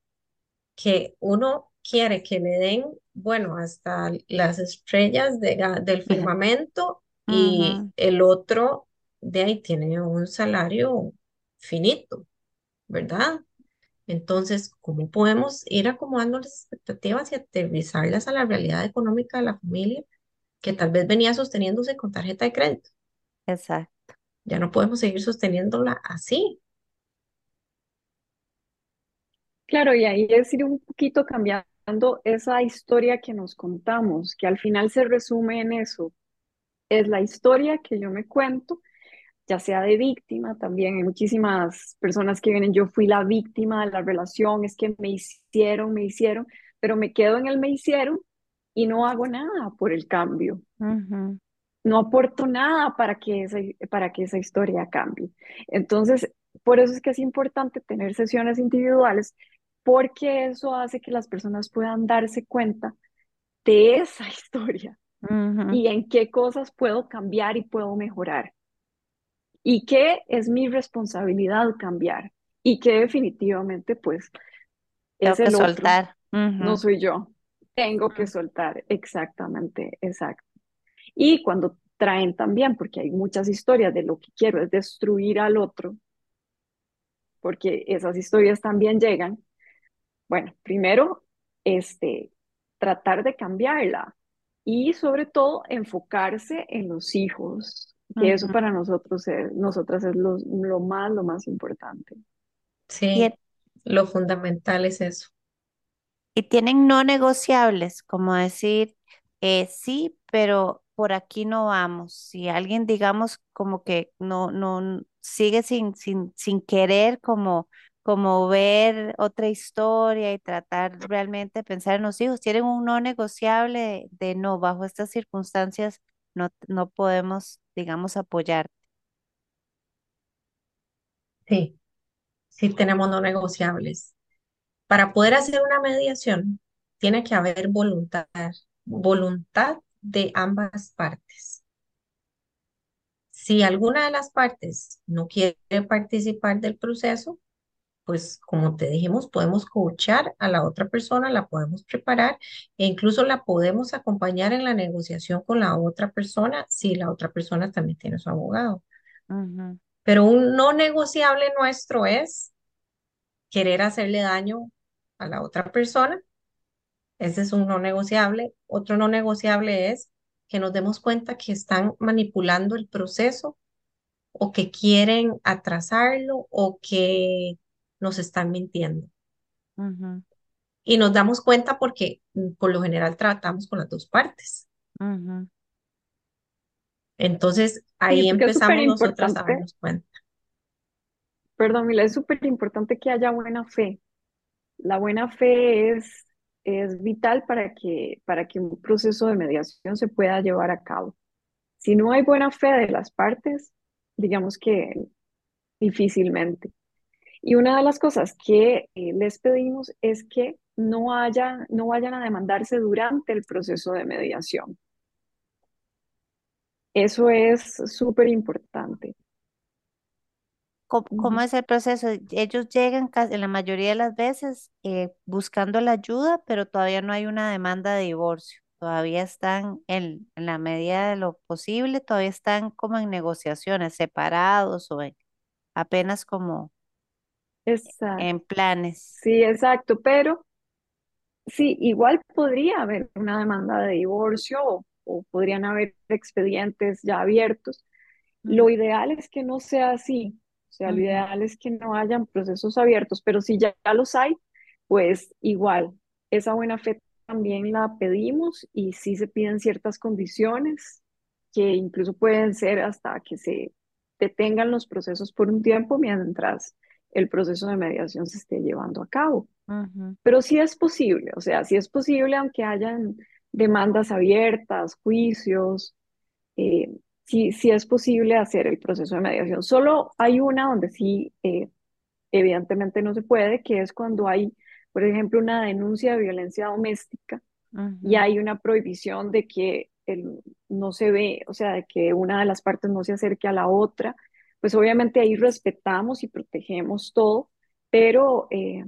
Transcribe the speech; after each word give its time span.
que 0.76 1.16
uno 1.20 1.70
quiere 1.88 2.22
que 2.22 2.40
le 2.40 2.50
den, 2.58 2.84
bueno, 3.12 3.56
hasta 3.58 4.12
las 4.28 4.58
estrellas 4.58 5.40
de 5.40 5.56
del 5.82 6.02
firmamento 6.02 7.02
y 7.26 7.80
el 7.96 8.22
otro 8.22 8.88
de 9.24 9.44
ahí 9.44 9.62
tiene 9.62 10.00
un 10.02 10.26
salario 10.26 11.12
finito, 11.58 12.26
¿verdad? 12.88 13.40
Entonces, 14.06 14.72
¿cómo 14.80 15.10
podemos 15.10 15.64
ir 15.68 15.88
acomodando 15.88 16.38
las 16.40 16.48
expectativas 16.64 17.32
y 17.32 17.36
aterrizarlas 17.36 18.28
a 18.28 18.32
la 18.32 18.46
realidad 18.46 18.84
económica 18.84 19.38
de 19.38 19.44
la 19.44 19.58
familia 19.58 20.02
que 20.62 20.72
tal 20.74 20.90
vez 20.92 21.06
venía 21.08 21.34
sosteniéndose 21.34 21.96
con 21.96 22.12
tarjeta 22.12 22.44
de 22.46 22.52
crédito? 22.52 22.90
Exacto. 23.46 24.14
Ya 24.44 24.58
no 24.58 24.70
podemos 24.70 25.00
seguir 25.00 25.20
sosteniéndola 25.20 26.00
así. 26.02 26.62
Claro, 29.66 29.94
y 29.94 30.04
ahí 30.04 30.26
es 30.30 30.52
ir 30.54 30.64
un 30.64 30.78
poquito 30.80 31.24
cambiando 31.24 32.20
esa 32.24 32.62
historia 32.62 33.20
que 33.20 33.32
nos 33.34 33.54
contamos, 33.54 34.34
que 34.36 34.46
al 34.46 34.58
final 34.58 34.90
se 34.90 35.04
resume 35.04 35.60
en 35.60 35.72
eso. 35.72 36.12
Es 36.90 37.08
la 37.08 37.20
historia 37.22 37.78
que 37.78 38.00
yo 38.00 38.10
me 38.10 38.26
cuento, 38.26 38.80
ya 39.46 39.58
sea 39.58 39.80
de 39.82 39.96
víctima, 39.96 40.56
también 40.56 40.96
hay 40.96 41.02
muchísimas 41.02 41.96
personas 42.00 42.40
que 42.40 42.50
vienen, 42.50 42.72
yo 42.72 42.86
fui 42.86 43.06
la 43.06 43.24
víctima 43.24 43.84
de 43.84 43.92
la 43.92 44.02
relación, 44.02 44.64
es 44.64 44.76
que 44.76 44.94
me 44.98 45.10
hicieron, 45.10 45.92
me 45.92 46.04
hicieron, 46.04 46.46
pero 46.80 46.96
me 46.96 47.12
quedo 47.12 47.38
en 47.38 47.46
el 47.46 47.58
me 47.58 47.68
hicieron 47.70 48.20
y 48.74 48.86
no 48.86 49.06
hago 49.06 49.26
nada 49.26 49.70
por 49.78 49.92
el 49.92 50.06
cambio. 50.06 50.60
Ujú, 50.78 51.38
no 51.84 51.98
aporto 51.98 52.46
nada 52.46 52.96
para 52.96 53.16
que 53.16 53.44
esa, 53.44 53.58
para 53.90 54.12
que 54.12 54.24
esa 54.24 54.38
historia 54.38 54.88
cambie. 54.90 55.30
Entonces, 55.68 56.30
por 56.62 56.80
eso 56.80 56.92
es 56.94 57.00
que 57.00 57.10
es 57.10 57.18
importante 57.18 57.80
tener 57.80 58.14
sesiones 58.14 58.58
individuales, 58.58 59.34
porque 59.82 60.46
eso 60.46 60.74
hace 60.74 61.00
que 61.00 61.10
las 61.10 61.28
personas 61.28 61.68
puedan 61.70 62.06
darse 62.06 62.46
cuenta 62.46 62.94
de 63.64 63.96
esa 63.96 64.28
historia 64.28 64.98
y 65.70 65.88
en 65.88 66.08
qué 66.08 66.30
cosas 66.30 66.72
puedo 66.72 67.08
cambiar 67.08 67.56
y 67.56 67.64
puedo 67.64 67.94
mejorar. 67.96 68.52
Y 69.64 69.84
qué 69.84 70.20
es 70.28 70.48
mi 70.48 70.68
responsabilidad 70.68 71.74
cambiar. 71.76 72.30
Y 72.62 72.78
que 72.78 73.00
definitivamente, 73.00 73.96
pues, 73.96 74.30
es 75.18 75.40
el 75.40 75.54
otro, 75.54 75.66
soltar. 75.66 76.16
no 76.30 76.76
soy 76.76 77.00
yo. 77.00 77.32
Tengo 77.74 78.08
que 78.10 78.28
soltar, 78.28 78.84
exactamente, 78.88 79.98
exacto. 80.00 80.44
Y 81.14 81.42
cuando 81.42 81.76
traen 81.96 82.36
también, 82.36 82.76
porque 82.76 83.00
hay 83.00 83.10
muchas 83.10 83.48
historias 83.48 83.92
de 83.92 84.02
lo 84.02 84.18
que 84.18 84.30
quiero 84.36 84.62
es 84.62 84.70
destruir 84.70 85.40
al 85.40 85.56
otro, 85.56 85.96
porque 87.40 87.84
esas 87.86 88.16
historias 88.16 88.60
también 88.60 89.00
llegan. 89.00 89.42
Bueno, 90.28 90.54
primero, 90.62 91.24
este, 91.64 92.30
tratar 92.78 93.24
de 93.24 93.36
cambiarla 93.36 94.16
y 94.64 94.92
sobre 94.92 95.26
todo 95.26 95.62
enfocarse 95.68 96.66
en 96.68 96.88
los 96.88 97.14
hijos, 97.14 97.93
que 98.18 98.32
eso 98.32 98.48
para 98.48 98.70
nosotros 98.72 99.26
es, 99.28 99.52
nosotras 99.52 100.04
es 100.04 100.14
lo, 100.16 100.36
lo 100.38 100.80
más, 100.80 101.10
lo 101.12 101.24
más 101.24 101.46
importante. 101.46 102.16
Sí, 102.88 103.30
lo 103.84 104.06
fundamental 104.06 104.86
es 104.86 105.00
eso. 105.02 105.28
Y 106.34 106.44
tienen 106.44 106.86
no 106.88 107.04
negociables, 107.04 108.02
como 108.02 108.34
decir, 108.34 108.96
eh, 109.40 109.68
sí, 109.70 110.18
pero 110.32 110.82
por 110.94 111.12
aquí 111.12 111.44
no 111.44 111.66
vamos. 111.66 112.14
Si 112.14 112.48
alguien, 112.48 112.86
digamos, 112.86 113.38
como 113.52 113.84
que 113.84 114.12
no, 114.18 114.50
no 114.50 115.02
sigue 115.20 115.62
sin, 115.62 115.94
sin, 115.94 116.32
sin 116.36 116.60
querer 116.60 117.20
como, 117.20 117.68
como 118.02 118.48
ver 118.48 119.14
otra 119.18 119.48
historia 119.48 120.32
y 120.32 120.38
tratar 120.38 120.98
realmente 121.08 121.60
de 121.60 121.64
pensar 121.64 121.96
en 121.96 122.02
los 122.02 122.20
hijos, 122.20 122.40
tienen 122.40 122.64
un 122.64 122.84
no 122.84 123.00
negociable 123.00 124.08
de, 124.12 124.34
no, 124.34 124.58
bajo 124.58 124.84
estas 124.84 125.10
circunstancias 125.10 126.00
no, 126.34 126.50
no 126.68 126.88
podemos, 126.90 127.60
digamos, 127.76 128.16
apoyar. 128.16 128.68
Sí, 131.46 131.78
sí 132.48 132.70
tenemos 132.74 133.10
no 133.10 133.20
negociables. 133.22 134.14
Para 134.88 135.12
poder 135.14 135.34
hacer 135.34 135.62
una 135.62 135.80
mediación, 135.80 136.60
tiene 136.98 137.24
que 137.24 137.34
haber 137.36 137.68
voluntad, 137.68 138.28
voluntad 138.86 139.78
de 140.02 140.32
ambas 140.34 140.92
partes. 140.96 141.64
Si 143.30 143.62
alguna 143.62 144.06
de 144.06 144.10
las 144.10 144.30
partes 144.30 145.00
no 145.06 145.26
quiere 145.28 145.58
participar 145.88 146.60
del 146.60 146.78
proceso, 146.78 147.38
pues 148.04 148.38
como 148.46 148.76
te 148.76 148.88
dijimos, 148.90 149.28
podemos 149.28 149.66
coachar 149.66 150.34
a 150.38 150.48
la 150.48 150.64
otra 150.64 150.88
persona, 150.88 151.30
la 151.30 151.46
podemos 151.48 151.84
preparar 151.84 152.38
e 152.78 152.86
incluso 152.86 153.24
la 153.24 153.44
podemos 153.44 153.94
acompañar 153.94 154.52
en 154.52 154.64
la 154.64 154.74
negociación 154.74 155.42
con 155.42 155.60
la 155.60 155.76
otra 155.78 156.10
persona 156.12 156.66
si 156.68 156.94
la 156.94 157.10
otra 157.10 157.32
persona 157.32 157.70
también 157.72 157.98
tiene 157.98 158.18
su 158.18 158.30
abogado. 158.30 158.82
Pero 160.02 160.24
un 160.24 160.54
no 160.56 160.72
negociable 160.72 161.46
nuestro 161.58 162.06
es 162.06 162.52
querer 163.50 163.82
hacerle 163.82 164.20
daño 164.20 164.70
a 165.18 165.28
la 165.28 165.42
otra 165.42 165.72
persona. 165.72 166.20
Ese 167.18 167.42
es 167.42 167.52
un 167.52 167.66
no 167.66 167.78
negociable. 167.78 168.54
Otro 168.66 168.96
no 168.96 169.08
negociable 169.08 169.90
es 169.90 170.10
que 170.48 170.58
nos 170.60 170.72
demos 170.72 171.00
cuenta 171.00 171.36
que 171.38 171.52
están 171.52 171.94
manipulando 171.98 172.76
el 172.76 172.88
proceso 172.88 173.56
o 174.32 174.52
que 174.52 174.70
quieren 174.70 175.40
atrasarlo 175.44 176.46
o 176.50 176.78
que 176.82 177.58
nos 178.04 178.18
están 178.18 178.52
mintiendo. 178.52 179.08
Y 180.84 180.98
nos 180.98 181.12
damos 181.12 181.40
cuenta 181.40 181.78
porque 181.78 182.20
mm, 182.34 182.52
por 182.52 182.72
lo 182.72 182.80
general 182.80 183.16
tratamos 183.16 183.66
con 183.66 183.80
las 183.80 183.88
dos 183.88 184.06
partes. 184.06 184.68
Entonces 187.18 187.84
ahí 187.98 188.28
empezamos 188.28 188.86
nosotros 188.86 189.36
a 189.36 189.42
darnos 189.42 189.74
cuenta. 189.80 190.06
Perdón, 191.56 191.86
Mila, 191.86 192.02
es 192.02 192.12
súper 192.12 192.44
importante 192.44 192.98
que 192.98 193.10
haya 193.10 193.30
buena 193.30 193.64
fe. 193.64 194.00
La 194.76 194.98
buena 194.98 195.30
fe 195.30 195.92
es, 195.92 196.26
es 196.64 197.00
vital 197.02 197.44
para 197.46 197.74
que, 197.74 198.20
para 198.24 198.46
que 198.46 198.60
un 198.60 198.80
proceso 198.80 199.28
de 199.28 199.36
mediación 199.36 199.96
se 199.96 200.08
pueda 200.08 200.40
llevar 200.40 200.70
a 200.70 200.82
cabo. 200.82 201.16
Si 201.78 201.94
no 201.96 202.12
hay 202.12 202.22
buena 202.22 202.50
fe 202.50 202.66
de 202.72 202.88
las 202.88 203.10
partes, 203.10 203.72
digamos 204.16 204.58
que 204.58 204.92
difícilmente. 205.80 206.72
Y 207.46 207.56
una 207.56 207.76
de 207.76 207.82
las 207.82 207.98
cosas 207.98 208.34
que 208.42 208.88
eh, 208.94 209.12
les 209.12 209.38
pedimos 209.38 209.92
es 210.00 210.24
que 210.24 210.58
no, 210.76 211.12
haya, 211.12 211.66
no 211.68 211.88
vayan 211.88 212.14
a 212.14 212.24
demandarse 212.24 212.78
durante 212.78 213.34
el 213.34 213.44
proceso 213.44 213.92
de 213.92 214.06
mediación. 214.06 214.78
Eso 216.94 217.28
es 217.28 217.82
súper 217.84 218.28
importante. 218.28 219.14
¿Cómo, 220.86 221.42
es 221.42 221.52
el 221.52 221.64
proceso? 221.64 222.08
Ellos 222.30 222.68
llegan 222.70 223.10
en 223.14 223.40
la 223.40 223.48
mayoría 223.48 223.90
de 223.90 223.96
las 223.96 224.16
veces 224.16 224.70
eh, 224.82 225.12
buscando 225.26 225.82
la 225.82 225.92
ayuda, 225.92 226.42
pero 226.46 226.66
todavía 226.66 227.02
no 227.02 227.12
hay 227.12 227.26
una 227.26 227.50
demanda 227.50 227.94
de 227.94 228.04
divorcio. 228.04 228.60
Todavía 228.78 229.22
están 229.22 229.82
en, 229.86 230.30
en 230.34 230.46
la 230.46 230.56
medida 230.56 231.10
de 231.10 231.16
lo 231.16 231.38
posible, 231.46 232.00
todavía 232.00 232.30
están 232.30 232.70
como 232.70 232.98
en 232.98 233.10
negociaciones, 233.10 233.96
separados 233.96 234.90
o 234.90 235.00
apenas 235.74 236.24
como 236.24 236.70
en 237.66 238.40
planes. 238.40 239.18
Sí, 239.22 239.42
exacto, 239.42 240.00
pero 240.00 240.44
sí, 241.46 241.76
igual 241.80 242.20
podría 242.34 242.82
haber 242.82 243.10
una 243.14 243.38
demanda 243.38 243.80
de 243.80 243.94
divorcio 243.94 244.58
o, 245.04 245.22
podrían 245.30 245.64
haber 245.64 245.94
expedientes 246.08 247.00
ya 247.02 247.20
abiertos. 247.20 247.84
Lo 248.42 248.70
ideal 248.70 249.10
es 249.10 249.28
que 249.28 249.42
no 249.42 249.60
sea 249.60 249.90
así, 249.90 250.38
o 250.70 250.72
sea, 250.72 250.92
lo 250.92 251.00
ideal 251.00 251.42
es 251.42 251.56
que 251.56 251.70
no 251.70 251.94
hayan 251.94 252.26
procesos 252.26 252.78
abiertos, 252.78 253.22
pero 253.22 253.40
si 253.40 253.58
ya, 253.58 253.74
ya 253.84 253.94
los 253.94 254.14
hay, 254.14 254.34
pues 254.86 255.34
igual, 255.40 255.92
esa 256.30 256.54
buena 256.54 256.78
fe 256.78 257.00
también 257.26 257.72
la 257.72 257.96
pedimos 257.98 258.68
y 258.72 258.92
sí 258.92 259.16
se 259.16 259.28
piden 259.28 259.60
ciertas 259.60 259.98
condiciones 259.98 261.02
que 261.52 261.70
incluso 261.70 262.12
pueden 262.12 262.54
ser 262.54 262.80
hasta 262.80 263.20
que 263.20 263.38
se 263.38 263.72
detengan 264.18 264.70
los 264.70 264.86
procesos 264.86 265.32
por 265.32 265.50
un 265.50 265.62
tiempo 265.62 265.98
mientras 265.98 266.74
el 267.14 267.28
proceso 267.28 267.68
de 267.68 267.76
mediación 267.76 268.26
se 268.26 268.38
esté 268.38 268.60
llevando 268.60 269.02
a 269.02 269.06
cabo. 269.06 269.48
Pero 270.22 270.42
sí 270.42 270.58
es 270.58 270.76
posible, 270.76 271.30
o 271.34 271.40
sea, 271.40 271.64
sí 271.64 271.76
es 271.76 271.88
posible 271.88 272.36
aunque 272.36 272.64
hayan 272.64 273.16
demandas 273.50 274.10
abiertas, 274.10 274.96
juicios, 275.02 275.94
eh, 276.56 276.90
sí, 277.24 277.52
sí 277.52 277.70
es 277.70 277.86
posible 277.86 278.36
hacer 278.36 278.66
el 278.66 278.78
proceso 278.78 279.14
de 279.14 279.20
mediación. 279.22 279.62
Solo 279.62 280.12
hay 280.18 280.40
una 280.40 280.68
donde 280.68 280.90
sí, 280.90 281.32
eh, 281.42 281.68
evidentemente 282.32 283.00
no 283.00 283.14
se 283.14 283.22
puede, 283.22 283.62
que 283.62 283.80
es 283.80 283.92
cuando 283.92 284.28
hay, 284.28 284.52
por 284.92 285.04
ejemplo, 285.04 285.38
una 285.38 285.64
denuncia 285.64 286.12
de 286.12 286.22
violencia 286.22 286.66
doméstica 286.66 287.40
y 288.02 288.14
hay 288.14 288.38
una 288.38 288.60
prohibición 288.60 289.32
de 289.32 289.48
que 289.48 289.90
el, 290.06 290.40
no 290.68 290.92
se 290.92 291.10
ve, 291.10 291.42
o 291.48 291.54
sea, 291.54 291.72
de 291.72 291.84
que 291.88 292.14
una 292.14 292.38
de 292.38 292.44
las 292.44 292.62
partes 292.62 292.88
no 292.90 293.02
se 293.02 293.14
acerque 293.14 293.48
a 293.48 293.52
la 293.52 293.66
otra 293.66 294.14
pues 294.64 294.74
obviamente 294.74 295.20
ahí 295.20 295.36
respetamos 295.36 296.22
y 296.22 296.28
protegemos 296.28 297.12
todo, 297.12 297.50
pero 297.90 298.48
eh, 298.50 298.86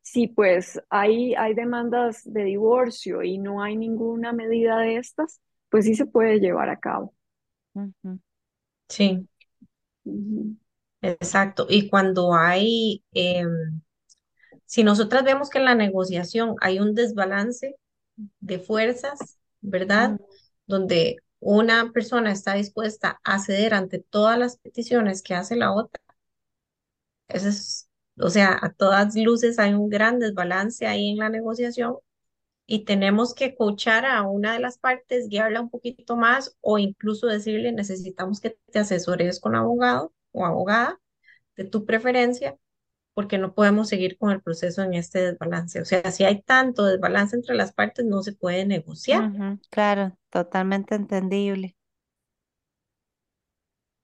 si 0.00 0.28
pues 0.28 0.80
hay, 0.88 1.34
hay 1.34 1.54
demandas 1.54 2.22
de 2.24 2.44
divorcio 2.44 3.24
y 3.24 3.38
no 3.38 3.64
hay 3.64 3.74
ninguna 3.74 4.32
medida 4.32 4.78
de 4.78 4.98
estas, 4.98 5.40
pues 5.70 5.86
sí 5.86 5.96
se 5.96 6.06
puede 6.06 6.38
llevar 6.38 6.68
a 6.68 6.78
cabo. 6.78 7.12
Sí. 8.88 9.28
Exacto. 11.02 11.66
Y 11.68 11.90
cuando 11.90 12.32
hay, 12.32 13.02
em, 13.10 13.80
si 14.66 14.84
nosotras 14.84 15.24
vemos 15.24 15.50
que 15.50 15.58
en 15.58 15.64
la 15.64 15.74
negociación 15.74 16.54
hay 16.60 16.78
un 16.78 16.94
desbalance 16.94 17.74
de 18.38 18.60
fuerzas, 18.60 19.40
¿verdad? 19.60 20.20
Donde 20.64 21.16
una 21.40 21.92
persona 21.92 22.32
está 22.32 22.54
dispuesta 22.54 23.20
a 23.24 23.38
ceder 23.38 23.74
ante 23.74 23.98
todas 24.00 24.38
las 24.38 24.58
peticiones 24.58 25.22
que 25.22 25.34
hace 25.34 25.56
la 25.56 25.72
otra, 25.72 26.00
eso 27.28 27.48
es, 27.48 27.88
o 28.20 28.30
sea, 28.30 28.58
a 28.60 28.72
todas 28.72 29.14
luces 29.16 29.58
hay 29.58 29.74
un 29.74 29.88
gran 29.88 30.18
desbalance 30.18 30.86
ahí 30.86 31.10
en 31.10 31.18
la 31.18 31.28
negociación 31.28 31.96
y 32.66 32.84
tenemos 32.84 33.34
que 33.34 33.54
coachar 33.56 34.06
a 34.06 34.22
una 34.24 34.54
de 34.54 34.60
las 34.60 34.78
partes, 34.78 35.28
guiarla 35.28 35.60
un 35.60 35.70
poquito 35.70 36.16
más 36.16 36.56
o 36.60 36.78
incluso 36.78 37.26
decirle, 37.28 37.72
necesitamos 37.72 38.40
que 38.40 38.58
te 38.72 38.78
asesores 38.80 39.40
con 39.40 39.56
abogado 39.56 40.12
o 40.32 40.46
abogada 40.46 41.00
de 41.56 41.64
tu 41.64 41.86
preferencia 41.86 42.58
porque 43.16 43.38
no 43.38 43.54
podemos 43.54 43.88
seguir 43.88 44.18
con 44.18 44.30
el 44.30 44.42
proceso 44.42 44.82
en 44.82 44.92
este 44.92 45.20
desbalance. 45.20 45.80
O 45.80 45.86
sea, 45.86 46.10
si 46.10 46.24
hay 46.24 46.42
tanto 46.42 46.84
desbalance 46.84 47.34
entre 47.34 47.54
las 47.54 47.72
partes, 47.72 48.04
no 48.04 48.22
se 48.22 48.34
puede 48.34 48.66
negociar. 48.66 49.32
claro, 49.70 50.18
totalmente 50.28 50.96
entendible. 50.96 51.78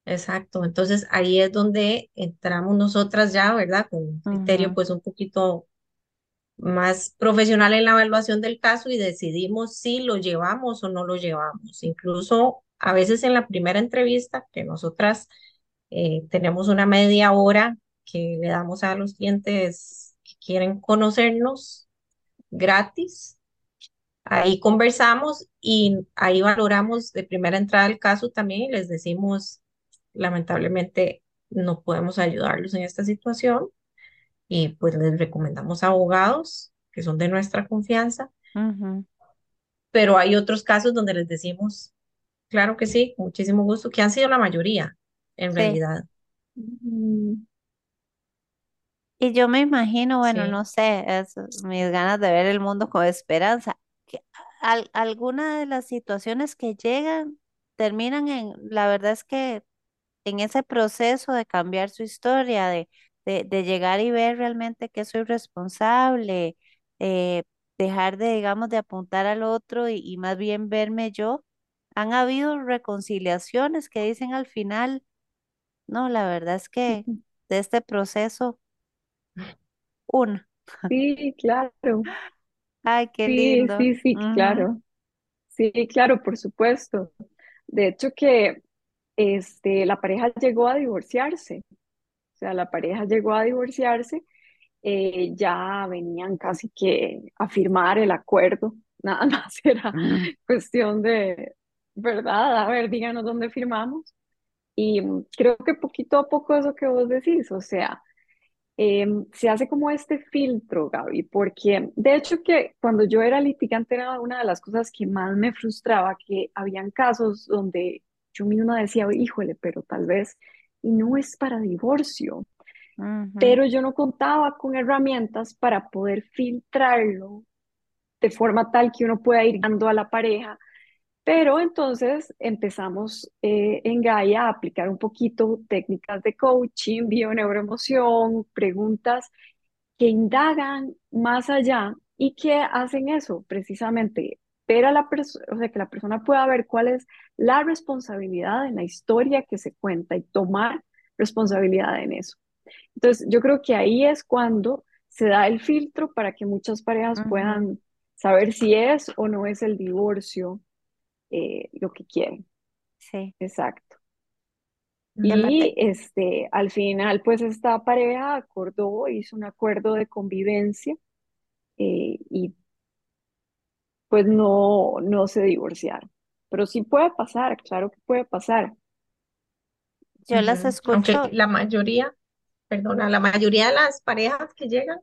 exacto. 0.07 0.65
Entonces 0.65 1.07
ahí 1.11 1.43
es 1.43 1.53
donde 1.53 2.11
entramos 2.15 2.75
nosotras 2.75 3.35
ya, 3.35 3.53
¿verdad? 3.53 3.87
Con 3.91 4.03
un 4.03 4.21
criterio 4.21 4.73
pues 4.73 4.89
un 4.89 5.03
poquito 5.03 5.67
más 6.57 7.15
profesional 7.19 7.75
en 7.75 7.85
la 7.85 7.91
evaluación 7.91 8.41
del 8.41 8.61
caso 8.61 8.89
y 8.89 8.97
decidimos 8.97 9.77
si 9.77 10.03
lo 10.03 10.17
llevamos 10.17 10.83
o 10.85 10.89
no 10.89 11.05
lo 11.05 11.17
llevamos. 11.17 11.83
Incluso 11.83 12.65
a 12.79 12.95
veces 12.95 13.25
en 13.25 13.35
la 13.35 13.47
primera 13.47 13.79
entrevista, 13.79 14.47
que 14.53 14.65
nosotras 14.65 15.29
eh, 15.91 16.23
tenemos 16.31 16.69
una 16.69 16.87
media 16.87 17.33
hora 17.33 17.77
que 18.05 18.39
le 18.41 18.49
damos 18.49 18.85
a 18.85 18.95
los 18.97 19.15
clientes 19.15 20.17
que 20.25 20.33
quieren 20.45 20.81
conocernos 20.81 21.89
gratis, 22.51 23.39
ahí 24.25 24.61
conversamos 24.61 25.49
y 25.61 25.99
ahí 26.17 26.43
valoramos 26.43 27.13
de 27.13 27.25
primera 27.25 27.59
entrada 27.59 27.87
el 27.87 27.99
caso 27.99 28.31
también 28.31 28.63
y 28.63 28.73
les 28.73 28.89
decimos, 28.89 29.61
lamentablemente, 30.15 31.23
no 31.51 31.83
podemos 31.83 32.19
ayudarlos 32.19 32.75
en 32.75 32.83
esta 32.85 33.05
situación 33.05 33.69
y 34.49 34.71
pues 34.71 34.97
les 34.97 35.19
recomendamos 35.19 35.83
abogados 35.85 36.73
que 36.93 37.03
son 37.03 37.19
de 37.19 37.29
nuestra 37.29 37.67
confianza, 37.69 38.31
ujú. 38.55 39.05
pero 39.91 40.17
hay 40.19 40.37
otros 40.37 40.63
casos 40.63 40.95
donde 40.95 41.15
les 41.15 41.29
decimos, 41.29 41.93
claro 42.49 42.77
que 42.77 42.87
sí, 42.87 43.15
con 43.17 43.27
muchísimo 43.27 43.65
gusto, 43.65 43.91
que 43.91 44.03
han 44.03 44.11
sido 44.11 44.29
la 44.29 44.39
mayoría 44.39 44.97
en 45.37 45.55
Sí. 45.55 45.55
realidad. 45.55 46.05
Mm, 46.57 47.35
Y 49.23 49.33
yo 49.35 49.49
me 49.49 49.61
imagino, 49.61 50.19
bueno, 50.19 50.47
Sí, 50.47 50.49
no 50.49 50.65
sé, 50.65 51.05
es 51.07 51.35
mis 51.63 51.91
ganas 51.93 52.19
de 52.21 52.31
ver 52.33 52.47
el 52.47 52.59
mundo 52.61 52.91
con 52.91 53.05
esperanza, 53.07 53.79
que 54.07 54.25
al- 54.61 54.91
alguna 54.95 55.59
de 55.61 55.67
las 55.67 55.87
situaciones 55.87 56.57
que 56.57 56.75
llegan 56.75 57.39
terminan 57.77 58.27
en, 58.29 58.53
la 58.63 58.89
verdad 58.89 59.13
es 59.13 59.23
que 59.25 59.63
en 60.25 60.41
ese 60.41 60.63
proceso 60.65 61.33
de 61.35 61.47
cambiar 61.47 61.91
su 61.91 62.03
historia, 62.05 62.69
de, 62.69 62.89
de, 63.27 63.45
de 63.45 63.65
llegar 63.65 64.01
y 64.01 64.11
ver 64.13 64.39
realmente 64.39 64.89
que 64.91 65.05
soy 65.07 65.25
responsable, 65.25 66.57
eh, 67.01 67.45
dejar 67.79 68.17
de, 68.19 68.35
digamos, 68.37 68.69
de 68.71 68.79
apuntar 68.79 69.27
al 69.27 69.43
otro 69.45 69.89
y, 69.89 69.97
y 70.05 70.19
más 70.19 70.37
bien 70.39 70.69
verme 70.71 71.13
yo. 71.13 71.45
Han 71.97 72.13
habido 72.15 72.61
reconciliaciones 72.61 73.89
que 73.91 74.05
dicen 74.05 74.35
al 74.35 74.47
final, 74.47 75.05
no, 75.87 76.09
la 76.09 76.27
verdad 76.27 76.57
es 76.57 76.69
que 76.69 77.07
de 77.49 77.59
este 77.59 77.81
proceso, 77.83 78.59
una. 80.13 80.49
Sí, 80.89 81.35
claro. 81.39 82.09
Ay, 82.85 83.09
qué 83.13 83.27
Sí, 83.27 83.29
lindo. 83.29 83.75
sí, 83.77 83.95
sí, 83.97 84.19
claro. 84.33 84.81
Sí, 85.49 85.73
claro, 85.89 86.23
por 86.23 86.37
supuesto. 86.39 87.13
De 87.69 87.89
hecho 87.89 88.11
que 88.17 88.63
este, 89.17 89.87
la 89.87 90.01
pareja 90.01 90.33
llegó 90.41 90.69
a 90.69 90.77
divorciarse. 90.77 91.65
O 92.35 92.39
sea, 92.39 92.55
la 92.55 92.71
pareja 92.71 93.05
llegó 93.07 93.35
a 93.35 93.45
divorciarse, 93.45 94.25
eh, 94.83 95.33
ya 95.37 95.87
venían 95.89 96.37
casi 96.39 96.71
que 96.71 97.23
a 97.39 97.49
firmar 97.49 97.99
el 97.99 98.11
acuerdo. 98.13 98.75
Nada 99.03 99.27
más 99.27 99.57
era 99.65 99.95
mm, 99.95 100.27
cuestión 100.47 101.03
de, 101.03 101.55
¿verdad? 101.95 102.59
A 102.65 102.69
ver, 102.69 102.91
díganos 102.91 103.25
dónde 103.25 103.51
firmamos. 103.51 104.15
Y 104.77 105.01
mm, 105.03 105.27
creo 105.37 105.57
que 105.59 105.75
poquito 105.75 106.19
a 106.19 106.29
poco 106.29 106.55
eso 106.57 106.75
que 106.75 106.87
vos 106.89 107.09
decís, 107.09 107.51
o 107.53 107.61
sea, 107.61 108.03
em, 108.83 109.27
se 109.33 109.49
hace 109.49 109.69
como 109.69 109.91
este 109.91 110.19
filtro, 110.19 110.91
Gaby, 110.91 111.25
porque 111.25 111.91
de 111.95 112.15
hecho 112.17 112.43
que 112.43 112.75
cuando 112.81 113.05
yo 113.05 113.23
era 113.23 113.41
litigante 113.41 113.95
era 113.95 114.21
una 114.21 114.39
de 114.39 114.45
las 114.45 114.61
cosas 114.61 114.91
que 114.91 115.07
más 115.07 115.37
me 115.37 115.53
frustraba, 115.53 116.17
que 116.27 116.51
habían 116.55 116.91
casos 116.91 117.47
donde 117.47 118.03
yo 118.33 118.47
misma 118.47 118.81
decía, 118.81 119.07
híjole, 119.13 119.55
pero 119.55 119.83
tal 119.83 120.07
vez 120.07 120.39
y 120.83 120.91
no 120.91 121.17
es 121.17 121.37
para 121.37 121.61
divorcio, 121.61 122.45
pero 123.39 123.67
yo 123.67 123.81
no 123.83 123.95
contaba 123.95 124.57
con 124.57 124.75
herramientas 124.77 125.55
para 125.55 125.89
poder 125.89 126.23
filtrarlo 126.23 127.45
de 128.21 128.31
forma 128.31 128.71
tal 128.71 128.93
que 128.93 129.05
uno 129.05 129.23
pueda 129.23 129.45
ir 129.45 129.61
dando 129.61 129.89
a 129.89 129.93
la 129.93 130.09
pareja 130.09 130.59
pero 131.25 131.61
entonces 131.61 132.35
empezamos 132.39 133.31
eh, 133.43 133.81
en 133.85 134.01
Gaia 134.03 134.45
a 134.47 134.49
aplicar 134.51 134.89
un 134.89 134.99
poquito 134.99 135.61
técnicas 135.69 136.23
de 136.23 136.37
coaching, 136.37 137.09
bioneuroemoción, 137.09 138.45
preguntas 138.53 139.31
que 139.99 140.09
indagan 140.09 140.95
más 141.11 141.51
allá 141.51 141.95
y 142.17 142.35
que 142.35 142.55
hacen 142.55 143.09
eso, 143.09 143.45
precisamente, 143.49 144.41
ver 144.67 144.85
a 144.85 144.93
la 144.93 145.09
persona, 145.09 145.45
o 145.53 145.59
sea, 145.59 145.69
que 145.71 145.79
la 145.79 145.89
persona 145.91 146.23
pueda 146.25 146.47
ver 146.47 146.67
cuál 146.67 146.89
es 146.89 147.07
la 147.37 147.63
responsabilidad 147.63 148.67
en 148.67 148.77
la 148.77 148.85
historia 148.85 149.43
que 149.43 149.59
se 149.59 149.75
cuenta 149.75 150.17
y 150.17 150.23
tomar 150.23 150.85
responsabilidad 151.19 152.03
en 152.03 152.13
eso. 152.15 152.37
Entonces, 152.95 153.27
yo 153.31 153.41
creo 153.41 153.63
que 153.63 153.75
ahí 153.75 154.05
es 154.07 154.25
cuando 154.25 154.85
se 155.09 155.29
da 155.29 155.47
el 155.47 155.61
filtro 155.61 156.13
para 156.13 156.33
que 156.35 156.47
muchas 156.47 156.83
parejas 156.83 157.21
ujú, 157.21 157.29
puedan 157.29 157.81
saber 158.17 158.53
si 158.53 158.75
es 158.75 159.13
o 159.17 159.29
no 159.29 159.47
es 159.47 159.63
el 159.63 159.77
divorcio 159.79 160.61
eh, 161.33 161.71
lo 161.75 161.93
que 161.93 162.07
quieren. 162.07 162.47
Sí, 162.99 163.35
Exacto. 163.41 163.97
Y 165.15 165.75
este, 165.77 166.49
al 166.53 166.71
final, 166.71 167.23
pues 167.23 167.43
esta 167.43 167.85
pareja 167.85 168.37
acordó, 168.37 169.09
hizo 169.09 169.37
un 169.37 169.45
acuerdo 169.45 169.95
de 169.95 170.07
convivencia 170.07 170.95
eh, 171.79 172.19
y 172.31 172.55
pues 174.09 174.27
no, 174.27 174.97
no 175.03 175.27
se 175.27 175.43
divorciaron. 175.43 176.11
Pero 176.51 176.67
sí 176.67 176.83
puede 176.83 177.11
pasar, 177.13 177.57
claro 177.63 177.91
que 177.91 177.99
puede 178.07 178.25
pasar. 178.25 178.75
Yo 180.29 180.41
las 180.43 180.61
ujú. 180.61 180.69
Aunque 180.93 181.13
escucho. 181.13 181.29
la 181.33 181.47
mayoría, 181.47 182.15
perdona, 182.69 183.09
la 183.11 183.21
mayoría 183.21 183.69
de 183.69 183.75
las 183.75 184.01
parejas 184.03 184.55
que 184.55 184.69
llegan, 184.69 185.01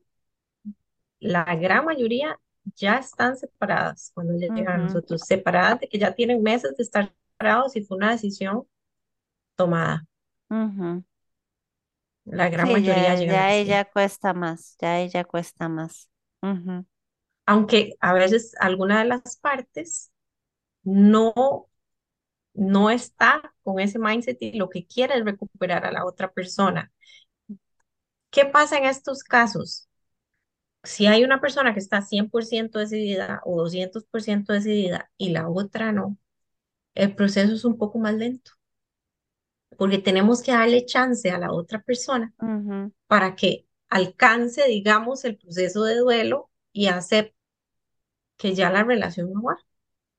la 1.19 1.43
gran 1.55 1.85
mayoría 1.85 2.39
ya 2.75 2.97
están 2.99 3.37
separadas 3.37 4.11
cuando 4.13 4.33
llegan 4.35 4.67
a 4.67 4.77
ujú, 4.77 4.79
nosotros, 4.79 5.25
separadas 5.25 5.79
de 5.81 5.89
que 5.89 5.99
ya 5.99 6.13
tienen 6.15 6.41
meses 6.43 6.75
de 6.77 6.83
estar 6.83 7.13
separados 7.31 7.75
y 7.75 7.83
fue 7.83 7.97
una 7.97 8.11
decisión 8.11 8.67
tomada. 9.55 10.05
La 12.25 12.47
gran 12.49 12.71
Sí, 12.71 12.71
mayoría 12.71 13.13
ya, 13.15 13.15
llegan 13.15 13.45
ya 13.53 13.53
ella 13.55 13.85
cuesta 13.85 14.33
más, 14.33 14.75
ya 14.79 14.99
ella 14.99 15.23
cuesta 15.23 15.67
más. 15.69 16.09
Aunque 17.45 17.95
a 17.99 18.13
veces 18.13 18.55
alguna 18.59 18.99
de 18.99 19.05
las 19.09 19.37
partes 19.37 20.11
no, 20.83 21.69
no 22.53 22.89
está 22.91 23.53
con 23.63 23.79
ese 23.81 23.99
mindset 23.99 24.37
y 24.41 24.53
lo 24.53 24.69
que 24.69 24.87
quiere 24.87 25.17
es 25.19 25.25
recuperar 25.25 25.85
a 25.85 25.91
la 25.93 26.05
otra 26.05 26.31
persona. 26.33 26.91
¿Qué 28.31 28.45
pasa 28.45 28.77
en 28.77 28.85
estos 28.85 29.23
casos? 29.23 29.88
Si 30.83 31.07
hay 31.07 31.23
una 31.23 31.39
persona 31.41 31.73
que 31.73 31.79
está 31.79 32.01
100% 32.01 32.79
decidida 32.79 33.41
o 33.45 33.61
200% 33.61 34.53
decidida 34.53 35.09
y 35.17 35.29
la 35.31 35.49
otra 35.49 35.91
no, 35.93 36.17
el 36.95 37.15
proceso 37.15 37.53
es 37.55 37.65
un 37.65 37.77
poco 37.77 37.99
más 37.99 38.15
lento, 38.15 38.53
porque 39.77 39.97
tenemos 39.99 40.41
que 40.43 40.51
darle 40.51 40.85
chance 40.85 41.29
a 41.31 41.37
la 41.39 41.51
otra 41.51 41.81
persona 41.81 42.33
para 43.07 43.35
que 43.35 43.67
alcance, 43.89 44.65
digamos, 44.67 45.25
el 45.25 45.37
proceso 45.37 45.83
de 45.83 45.97
duelo 45.97 46.51
y 46.73 46.87
acepte 46.87 47.35
que 48.37 48.55
ya 48.55 48.71
la 48.71 48.83
relación 48.83 49.31
no 49.33 49.43
va. 49.43 49.57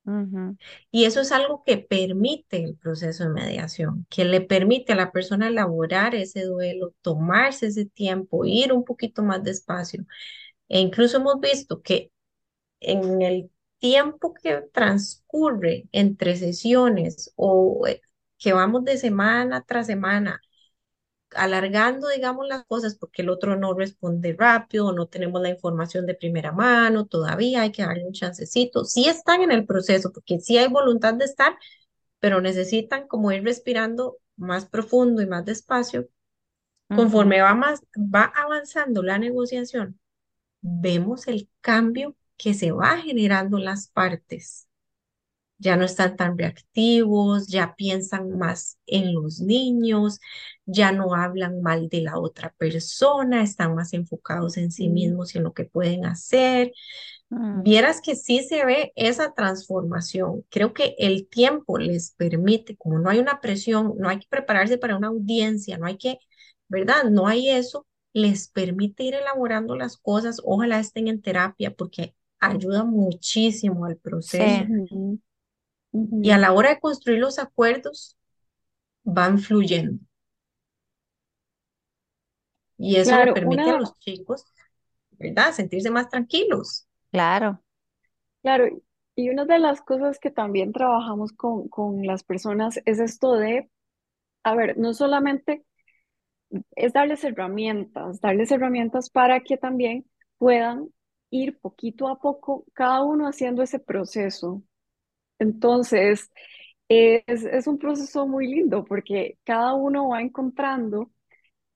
ujú, 0.05 0.57
Y 0.91 1.05
eso 1.05 1.21
es 1.21 1.31
algo 1.31 1.63
que 1.65 1.77
permite 1.77 2.63
el 2.63 2.75
proceso 2.77 3.23
de 3.23 3.29
mediación, 3.29 4.05
que 4.09 4.25
le 4.25 4.41
permite 4.41 4.93
a 4.93 4.95
la 4.95 5.11
persona 5.11 5.47
elaborar 5.47 6.15
ese 6.15 6.43
duelo, 6.45 6.93
tomarse 7.01 7.67
ese 7.67 7.85
tiempo, 7.85 8.45
ir 8.45 8.73
un 8.73 8.83
poquito 8.85 9.23
más 9.23 9.43
despacio. 9.43 10.05
E 10.75 10.79
incluso 10.79 11.17
hemos 11.17 11.39
visto 11.41 11.81
que 11.81 12.11
en 12.81 13.21
el 13.21 13.51
tiempo 13.79 14.33
que 14.33 14.63
transcurre 14.73 15.89
entre 15.91 16.37
sesiones 16.37 17.33
o 17.35 17.87
eh, 17.87 18.01
que 18.37 18.53
vamos 18.53 18.85
de 18.85 18.97
semana 18.97 19.65
tras 19.67 19.87
semana, 19.87 20.41
alargando, 21.31 22.09
digamos, 22.09 22.47
las 22.47 22.65
cosas 22.65 22.95
porque 22.95 23.21
el 23.23 23.29
otro 23.29 23.57
no 23.57 23.73
responde 23.73 24.35
rápido, 24.37 24.93
no 24.93 25.07
tenemos 25.07 25.41
la 25.41 25.49
información 25.49 26.05
de 26.05 26.15
primera 26.15 26.53
mano, 26.53 27.05
todavía 27.07 27.63
hay 27.63 27.71
que 27.73 27.83
darle 27.83 28.05
un 28.05 28.13
chancecito. 28.13 28.85
Sí 28.85 29.07
están 29.09 29.41
en 29.41 29.51
el 29.51 29.65
proceso 29.65 30.11
porque 30.13 30.39
sí 30.39 30.57
hay 30.57 30.69
voluntad 30.69 31.13
de 31.15 31.25
estar, 31.25 31.57
pero 32.19 32.41
necesitan 32.41 33.07
como 33.07 33.31
ir 33.33 33.43
respirando 33.43 34.17
más 34.37 34.65
profundo 34.67 35.21
y 35.21 35.27
más 35.27 35.45
despacio. 35.45 36.09
Conforme 36.89 37.41
va 37.41 37.55
más, 37.55 37.81
va 37.97 38.25
avanzando 38.35 39.03
la 39.03 39.19
negociación, 39.19 40.00
vemos 40.61 41.27
el 41.27 41.49
cambio 41.61 42.15
que 42.37 42.53
se 42.53 42.71
va 42.71 42.97
generando 42.99 43.57
en 43.57 43.65
las 43.65 43.87
partes. 43.89 44.67
Ya 45.59 45.77
no 45.77 45.85
están 45.85 46.15
tan 46.17 46.37
reactivos, 46.39 47.47
ya 47.47 47.75
piensan 47.75 48.37
más 48.39 48.79
en 48.87 49.13
los 49.13 49.41
niños, 49.41 50.19
ya 50.65 50.91
no 50.91 51.13
hablan 51.15 51.61
mal 51.61 51.87
de 51.89 52.01
la 52.01 52.17
otra 52.19 52.53
persona, 52.57 53.43
están 53.43 53.75
más 53.75 53.93
enfocados 53.93 54.57
en 54.57 54.71
sí 54.71 54.89
Mm, 54.89 54.89
mismos 54.89 55.35
y 55.35 55.37
en 55.37 55.43
lo 55.45 55.53
que 55.53 55.65
pueden 55.65 56.05
hacer. 56.05 56.73
Mm, 57.31 57.63
Vieras 57.63 58.01
que 58.01 58.15
sí 58.15 58.43
se 58.43 58.65
ve 58.65 58.93
esa 58.95 59.33
transformación. 59.33 60.45
Creo 60.49 60.73
que 60.73 60.95
el 60.99 61.27
tiempo 61.27 61.77
les 61.77 62.11
permite, 62.11 62.77
como 62.77 62.99
no 62.99 63.09
hay 63.09 63.19
una 63.19 63.41
presión, 63.41 63.93
no 63.97 64.09
hay 64.09 64.19
que 64.19 64.27
prepararse 64.29 64.77
para 64.77 64.97
una 64.97 65.07
audiencia, 65.09 65.77
no 65.77 65.85
hay 65.85 65.97
que, 65.97 66.17
¿verdad? 66.69 67.05
No 67.11 67.27
hay 67.27 67.49
eso, 67.49 67.85
les 68.13 68.47
permite 68.49 69.03
ir 69.03 69.15
elaborando 69.15 69.75
las 69.75 69.97
cosas. 69.97 70.41
Ojalá 70.45 70.79
estén 70.79 71.07
en 71.07 71.21
terapia 71.21 71.73
porque 71.75 72.15
ayuda 72.39 72.83
muchísimo 72.83 73.85
al 73.85 73.97
proceso. 73.97 74.65
sí, 74.67 75.21
Y 76.21 76.31
a 76.31 76.37
la 76.37 76.53
hora 76.53 76.69
de 76.69 76.79
construir 76.79 77.19
los 77.19 77.39
acuerdos, 77.39 78.17
van 79.03 79.39
fluyendo. 79.39 79.99
Y 82.77 82.95
eso 82.97 83.15
le 83.15 83.31
permite 83.33 83.69
a 83.69 83.77
los 83.77 83.97
chicos, 83.99 84.45
¿verdad? 85.11 85.53
Sentirse 85.53 85.89
más 85.91 86.09
tranquilos. 86.09 86.87
claro. 87.11 87.61
claro, 88.41 88.65
y 89.15 89.29
una 89.29 89.45
de 89.45 89.59
las 89.59 89.81
cosas 89.81 90.19
que 90.19 90.31
también 90.31 90.71
trabajamos 90.73 91.33
con, 91.33 91.67
con 91.69 92.05
las 92.05 92.23
personas 92.23 92.79
es 92.85 92.99
esto 92.99 93.33
de, 93.35 93.69
a 94.43 94.55
ver, 94.55 94.77
no 94.77 94.93
solamente 94.93 95.65
es 96.75 96.93
darles 96.93 97.23
herramientas, 97.23 98.21
darles 98.21 98.51
herramientas 98.51 99.09
para 99.09 99.41
que 99.41 99.57
también 99.57 100.05
puedan 100.37 100.89
ir 101.29 101.59
poquito 101.59 102.07
a 102.07 102.19
poco, 102.19 102.65
cada 102.73 103.03
uno 103.03 103.27
haciendo 103.27 103.63
ese 103.63 103.79
proceso. 103.79 104.63
Entonces, 105.39 106.31
es, 106.89 107.43
es 107.45 107.67
un 107.67 107.77
proceso 107.77 108.27
muy 108.27 108.47
lindo 108.47 108.83
porque 108.85 109.37
cada 109.43 109.73
uno 109.73 110.09
va 110.09 110.21
encontrando 110.21 111.11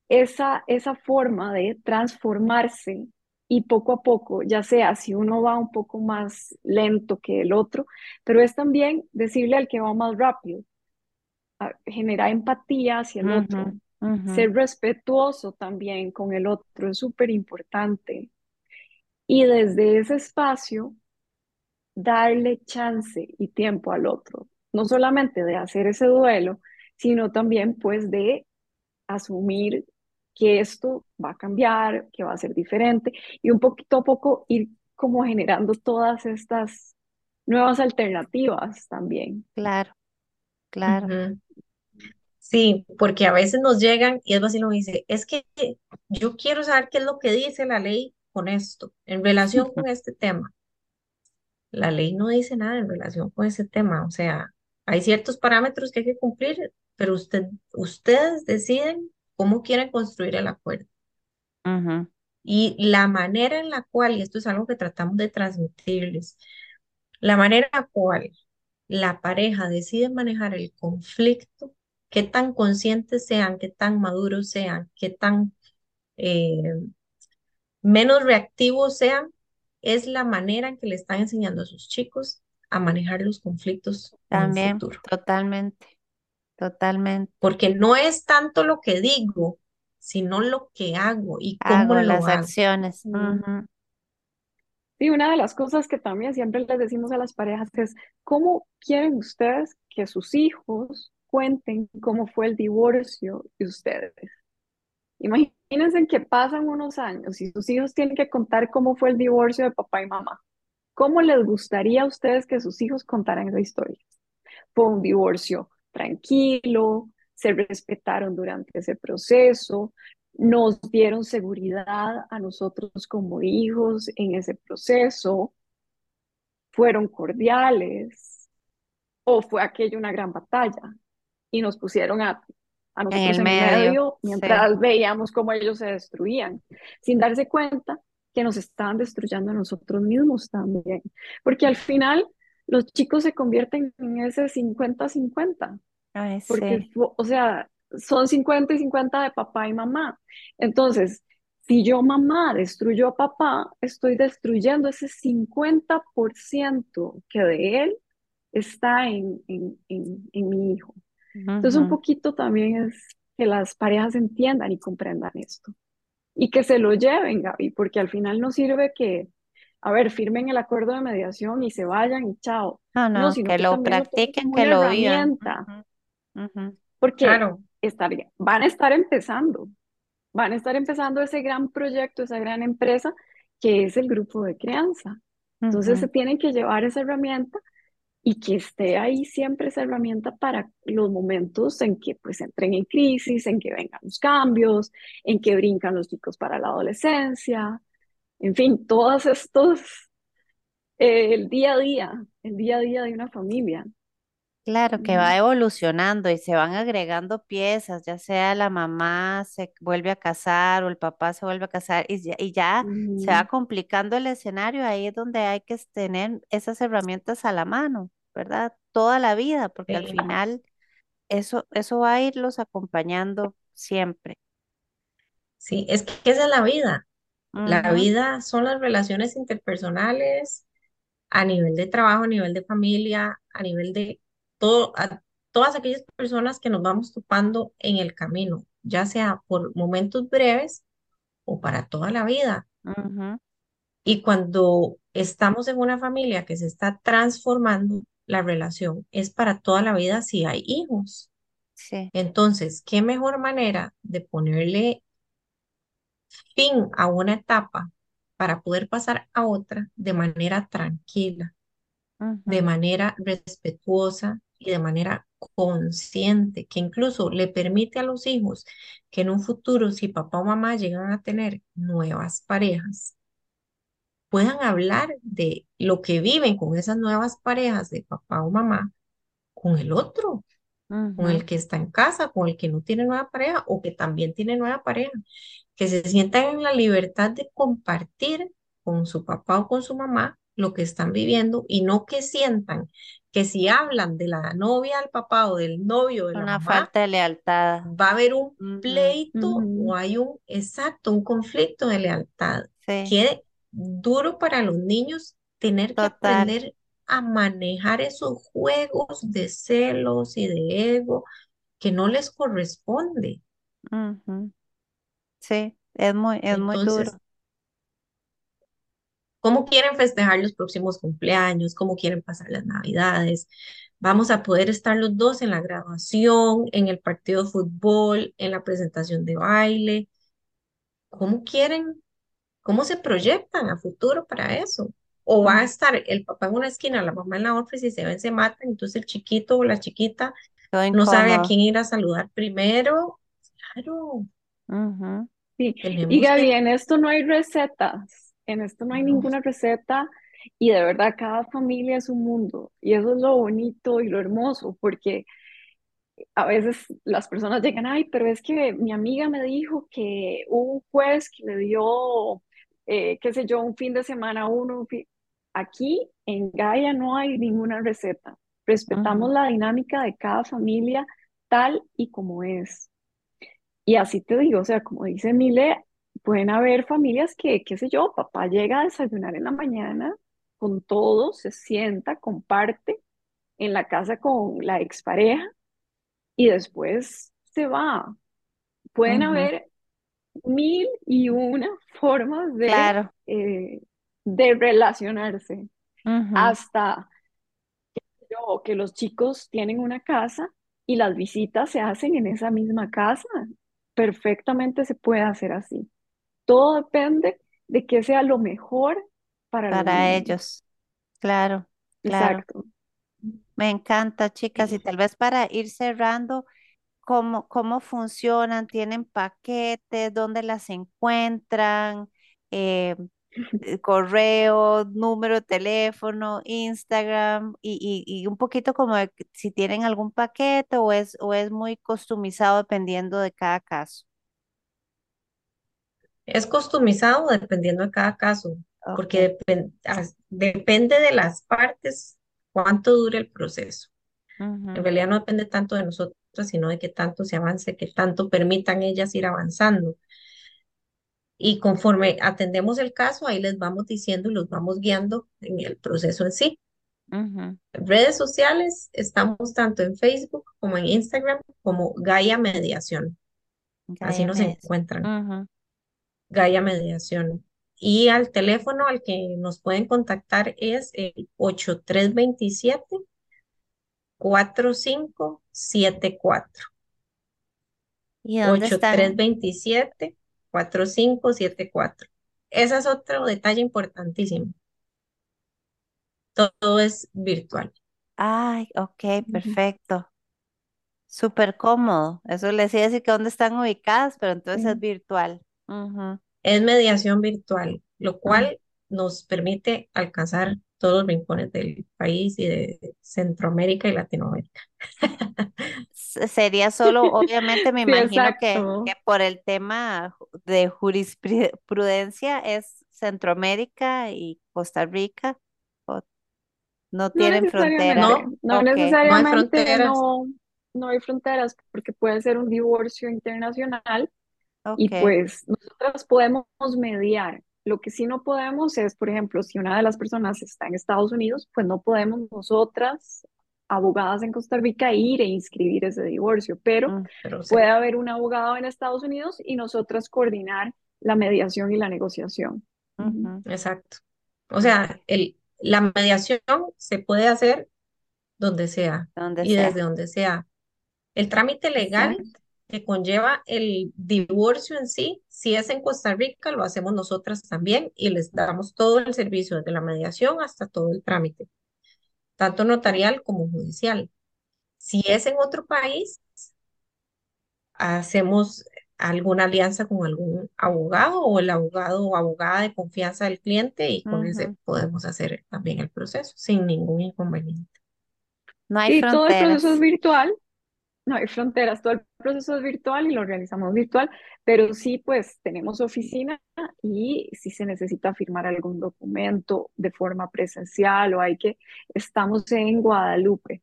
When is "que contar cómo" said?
108.16-108.96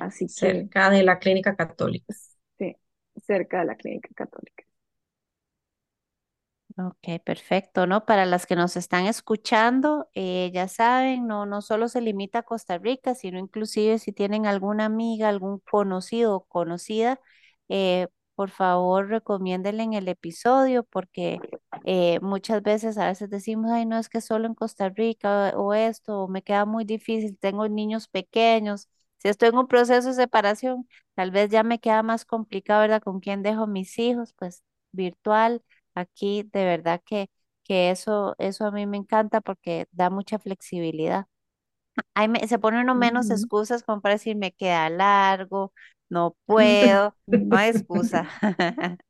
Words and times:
así 0.00 0.26
que 0.26 0.30
Cerca 0.30 0.90
de 0.90 1.02
la 1.02 1.18
clínica 1.18 1.56
católica. 1.56 2.06
sí, 2.58 2.76
cerca 3.16 3.60
de 3.60 3.64
la 3.66 3.76
Clínica 3.76 4.10
Católica. 4.14 4.67
Ok, 6.80 7.20
perfecto, 7.24 7.88
¿no? 7.88 8.04
Para 8.06 8.24
las 8.24 8.46
que 8.46 8.54
nos 8.54 8.76
están 8.76 9.06
escuchando, 9.06 10.08
eh, 10.14 10.52
ya 10.54 10.68
saben, 10.68 11.26
no, 11.26 11.44
no 11.44 11.60
solo 11.60 11.88
se 11.88 12.00
limita 12.00 12.40
a 12.40 12.42
Costa 12.44 12.78
Rica, 12.78 13.16
sino 13.16 13.36
inclusive 13.40 13.98
si 13.98 14.12
tienen 14.12 14.46
alguna 14.46 14.84
amiga, 14.84 15.28
algún 15.28 15.58
conocido 15.58 16.36
o 16.36 16.44
conocida, 16.44 17.18
eh, 17.68 18.06
por 18.36 18.50
favor 18.50 19.08
recomiéndenle 19.08 19.82
en 19.82 19.94
el 19.94 20.06
episodio 20.06 20.84
porque 20.84 21.40
eh, 21.84 22.20
muchas 22.20 22.62
veces 22.62 22.96
a 22.96 23.06
veces 23.08 23.28
decimos, 23.28 23.72
ay, 23.72 23.84
no 23.84 23.98
es 23.98 24.08
que 24.08 24.20
solo 24.20 24.46
en 24.46 24.54
Costa 24.54 24.88
Rica 24.88 25.52
o 25.56 25.74
esto, 25.74 26.22
o 26.24 26.28
me 26.28 26.42
queda 26.42 26.64
muy 26.64 26.84
difícil, 26.84 27.36
tengo 27.40 27.68
niños 27.68 28.06
pequeños, 28.06 28.88
si 29.18 29.26
estoy 29.28 29.48
en 29.48 29.58
un 29.58 29.66
proceso 29.66 30.08
de 30.08 30.14
separación, 30.14 30.88
tal 31.14 31.32
vez 31.32 31.50
ya 31.50 31.64
me 31.64 31.80
queda 31.80 32.04
más 32.04 32.24
complicado, 32.24 32.82
¿verdad? 32.82 33.02
¿Con 33.02 33.18
quién 33.18 33.42
dejo 33.42 33.66
mis 33.66 33.98
hijos? 33.98 34.32
Pues 34.38 34.62
virtual 34.92 35.60
Aquí 35.98 36.44
de 36.52 36.64
verdad 36.64 37.02
que, 37.06 37.30
que 37.64 37.90
eso, 37.90 38.34
eso 38.38 38.66
a 38.66 38.70
mí 38.72 38.86
me 38.86 38.96
encanta 38.98 39.40
porque 39.40 39.86
da 39.92 40.10
mucha 40.10 40.38
flexibilidad. 40.38 41.26
Ahí 42.14 42.28
me- 42.28 42.46
se 42.48 42.58
pone 42.58 42.80
uno 42.80 42.94
menos 42.94 43.30
Ujú. 43.30 43.32
excusas 43.32 43.82
como 43.82 44.00
para 44.02 44.14
decir 44.16 44.36
me 44.36 44.52
queda 44.52 44.90
largo, 44.90 45.72
no 46.08 46.36
puedo, 46.46 47.16
no 47.48 47.56
hay 47.56 47.70
excusa. 47.70 48.28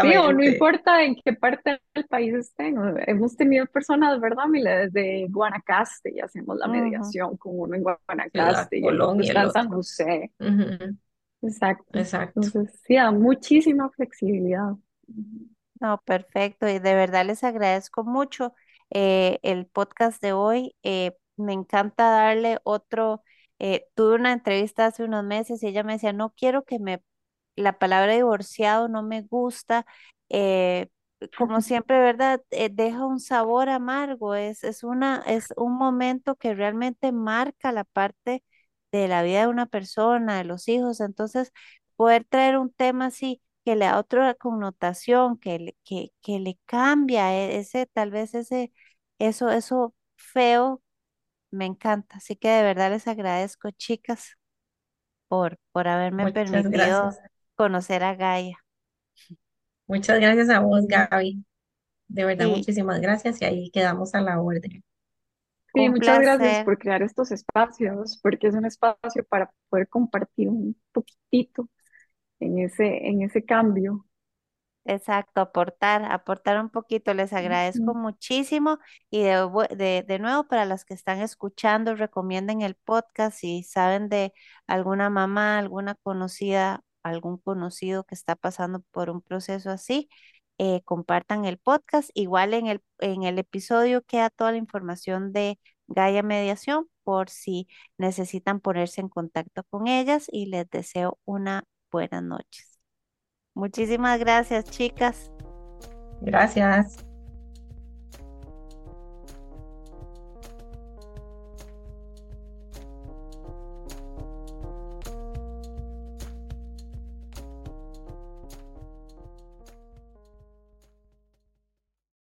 Sí, 0.00 0.16
o 0.16 0.32
no 0.32 0.42
Exactamente. 0.42 0.44
importa 0.44 1.02
en 1.04 1.16
qué 1.16 1.32
parte 1.32 1.80
del 1.94 2.06
país 2.06 2.32
estén. 2.34 2.78
o- 2.78 2.96
Hemos 3.06 3.36
tenido 3.36 3.66
personas, 3.66 4.20
¿verdad, 4.20 4.46
Mila? 4.48 4.76
Desde 4.86 5.26
Guanacaste 5.28 6.12
y 6.14 6.20
hacemos 6.20 6.56
la 6.58 6.68
Ujú, 6.68 6.68
mediación 6.68 7.36
con 7.36 7.58
uno 7.60 7.74
en 7.74 7.84
La 7.84 7.98
Guanacaste 8.06 8.78
y 8.78 8.88
el 8.88 9.00
otro 9.00 9.22
y 9.24 9.28
está 9.28 9.42
el 9.42 9.42
en 9.42 9.50
San 9.50 9.68
otro. 9.68 9.72
José. 9.72 10.32
Ujú, 10.40 10.98
Exacto. 11.42 11.92
Exacto. 11.92 12.54
Entonces, 12.54 12.80
sí, 12.86 12.94
da 12.96 13.10
muchísima 13.10 13.90
flexibilidad. 13.90 14.76
No, 15.80 15.98
perfecto. 16.04 16.68
Y 16.68 16.78
de 16.80 16.94
verdad 16.94 17.24
les 17.26 17.44
agradezco 17.44 18.04
mucho 18.04 18.54
eh, 18.90 19.38
el 19.42 19.66
podcast 19.66 20.20
de 20.22 20.32
hoy. 20.32 20.74
eh, 20.82 21.16
me 21.36 21.52
encanta 21.52 22.10
darle 22.10 22.58
otro. 22.64 23.22
eh, 23.60 23.86
tuve 23.94 24.14
una 24.16 24.32
entrevista 24.32 24.86
hace 24.86 25.04
unos 25.04 25.24
meses 25.24 25.62
y 25.62 25.68
ella 25.68 25.82
me 25.84 25.92
decía, 25.94 26.12
no 26.12 26.32
quiero 26.36 26.64
que 26.64 26.78
me 26.78 27.02
la 27.56 27.78
palabra 27.78 28.14
divorciado 28.14 28.88
no 28.88 29.02
me 29.04 29.22
gusta. 29.22 29.86
eh, 30.30 30.88
como 31.36 31.60
siempre, 31.62 31.98
¿verdad? 32.00 32.42
Eh, 32.50 32.70
deja 32.72 33.06
un 33.06 33.20
sabor 33.20 33.68
amargo. 33.68 34.34
Es, 34.34 34.64
es 34.64 34.84
una, 34.84 35.22
es 35.26 35.48
un 35.56 35.74
momento 35.76 36.36
que 36.36 36.54
realmente 36.54 37.12
marca 37.12 37.72
la 37.72 37.84
parte 37.84 38.44
de 38.92 39.08
la 39.08 39.22
vida 39.22 39.42
de 39.42 39.48
una 39.48 39.66
persona, 39.66 40.38
de 40.38 40.44
los 40.44 40.68
hijos. 40.68 41.00
Entonces, 41.00 41.52
poder 41.96 42.24
traer 42.24 42.58
un 42.58 42.72
tema 42.72 43.06
así 43.06 43.42
que 43.68 43.76
le 43.76 43.86
da 43.86 43.98
otra 43.98 44.34
connotación, 44.34 45.38
que 45.38 45.58
le, 45.58 45.76
que, 45.84 46.12
que 46.22 46.38
le 46.40 46.58
cambia 46.66 47.34
e- 47.34 47.58
ese, 47.58 47.86
tal 47.86 48.10
vez 48.10 48.34
ese, 48.34 48.72
eso, 49.18 49.50
eso 49.50 49.94
feo, 50.16 50.82
me 51.50 51.66
encanta. 51.66 52.18
Así 52.18 52.36
que 52.36 52.48
de 52.50 52.62
verdad 52.64 52.90
les 52.92 53.08
agradezco, 53.08 53.70
chicas, 53.72 54.36
por, 55.28 55.58
por 55.72 55.88
haberme 55.88 56.26
Muchas 56.26 56.28
permitido 56.28 57.18
gracias. 57.18 57.22
conocer 57.56 58.04
a 58.04 58.14
Gaia. 58.14 58.58
Muchas 59.86 60.20
gracias 60.20 60.50
a 60.50 60.60
vos, 60.60 60.86
Gaby. 60.86 61.44
De 62.08 62.24
verdad, 62.26 62.48
muchísimas 62.48 63.00
gracias 63.00 63.42
y 63.42 63.46
ahí 63.46 63.70
quedamos 63.72 64.14
a 64.14 64.20
la 64.22 64.40
orden. 64.40 64.84
Sí, 65.74 65.88
un 65.88 65.90
muchas 65.90 66.18
gracias 66.18 66.60
por 66.60 66.78
crear 66.78 67.02
estos 67.02 67.30
espacios, 67.30 68.18
porque 68.22 68.48
es 68.48 68.54
un 68.54 68.64
espacio 68.66 69.24
para 69.28 69.50
poder 69.68 69.88
compartir 69.88 70.48
un 70.48 70.76
poquitito 70.92 71.68
en 72.40 72.58
ese, 72.60 73.08
en 73.08 73.22
ese 73.22 73.44
cambio. 73.44 74.04
exacto, 74.84 75.40
aportar, 75.42 76.04
aportar 76.10 76.60
un 76.60 76.70
poquito. 76.70 77.12
Les 77.14 77.32
agradezco 77.32 77.94
muchísimo 77.94 78.78
y 79.10 79.22
de, 79.22 79.48
de, 79.76 80.04
de 80.06 80.18
nuevo 80.18 80.44
para 80.48 80.64
las 80.64 80.84
que 80.84 80.94
están 80.94 81.20
escuchando, 81.20 81.94
recomienden 81.94 82.62
el 82.62 82.74
podcast 82.74 83.38
si 83.38 83.62
saben 83.64 84.08
de 84.08 84.32
alguna 84.66 85.10
mamá, 85.10 85.58
alguna 85.58 85.94
conocida, 85.96 86.82
algún 87.02 87.38
conocido 87.38 88.04
que 88.04 88.14
está 88.14 88.34
pasando 88.36 88.80
por 88.92 89.10
un 89.10 89.20
proceso 89.22 89.70
así. 89.70 90.08
eh, 90.58 90.82
compartan 90.84 91.44
el 91.44 91.58
podcast. 91.58 92.10
Igual 92.14 92.54
en 92.54 92.66
el, 92.66 92.82
en 93.00 93.24
el 93.24 93.38
episodio 93.38 94.02
queda 94.04 94.30
toda 94.30 94.52
la 94.52 94.58
información 94.58 95.32
de 95.32 95.58
Gaia 95.88 96.22
Mediación 96.22 96.88
por 97.04 97.30
si 97.30 97.68
necesitan 97.98 98.60
ponerse 98.60 99.00
en 99.00 99.08
contacto 99.08 99.64
con 99.70 99.86
ellas 99.88 100.26
y 100.30 100.46
les 100.46 100.68
deseo 100.70 101.18
una 101.24 101.64
buena 101.90 102.20
noche. 102.20 102.64
Muchísimas 103.54 104.18
gracias, 104.20 104.64
chicas. 104.66 105.30
Gracias. 106.20 107.07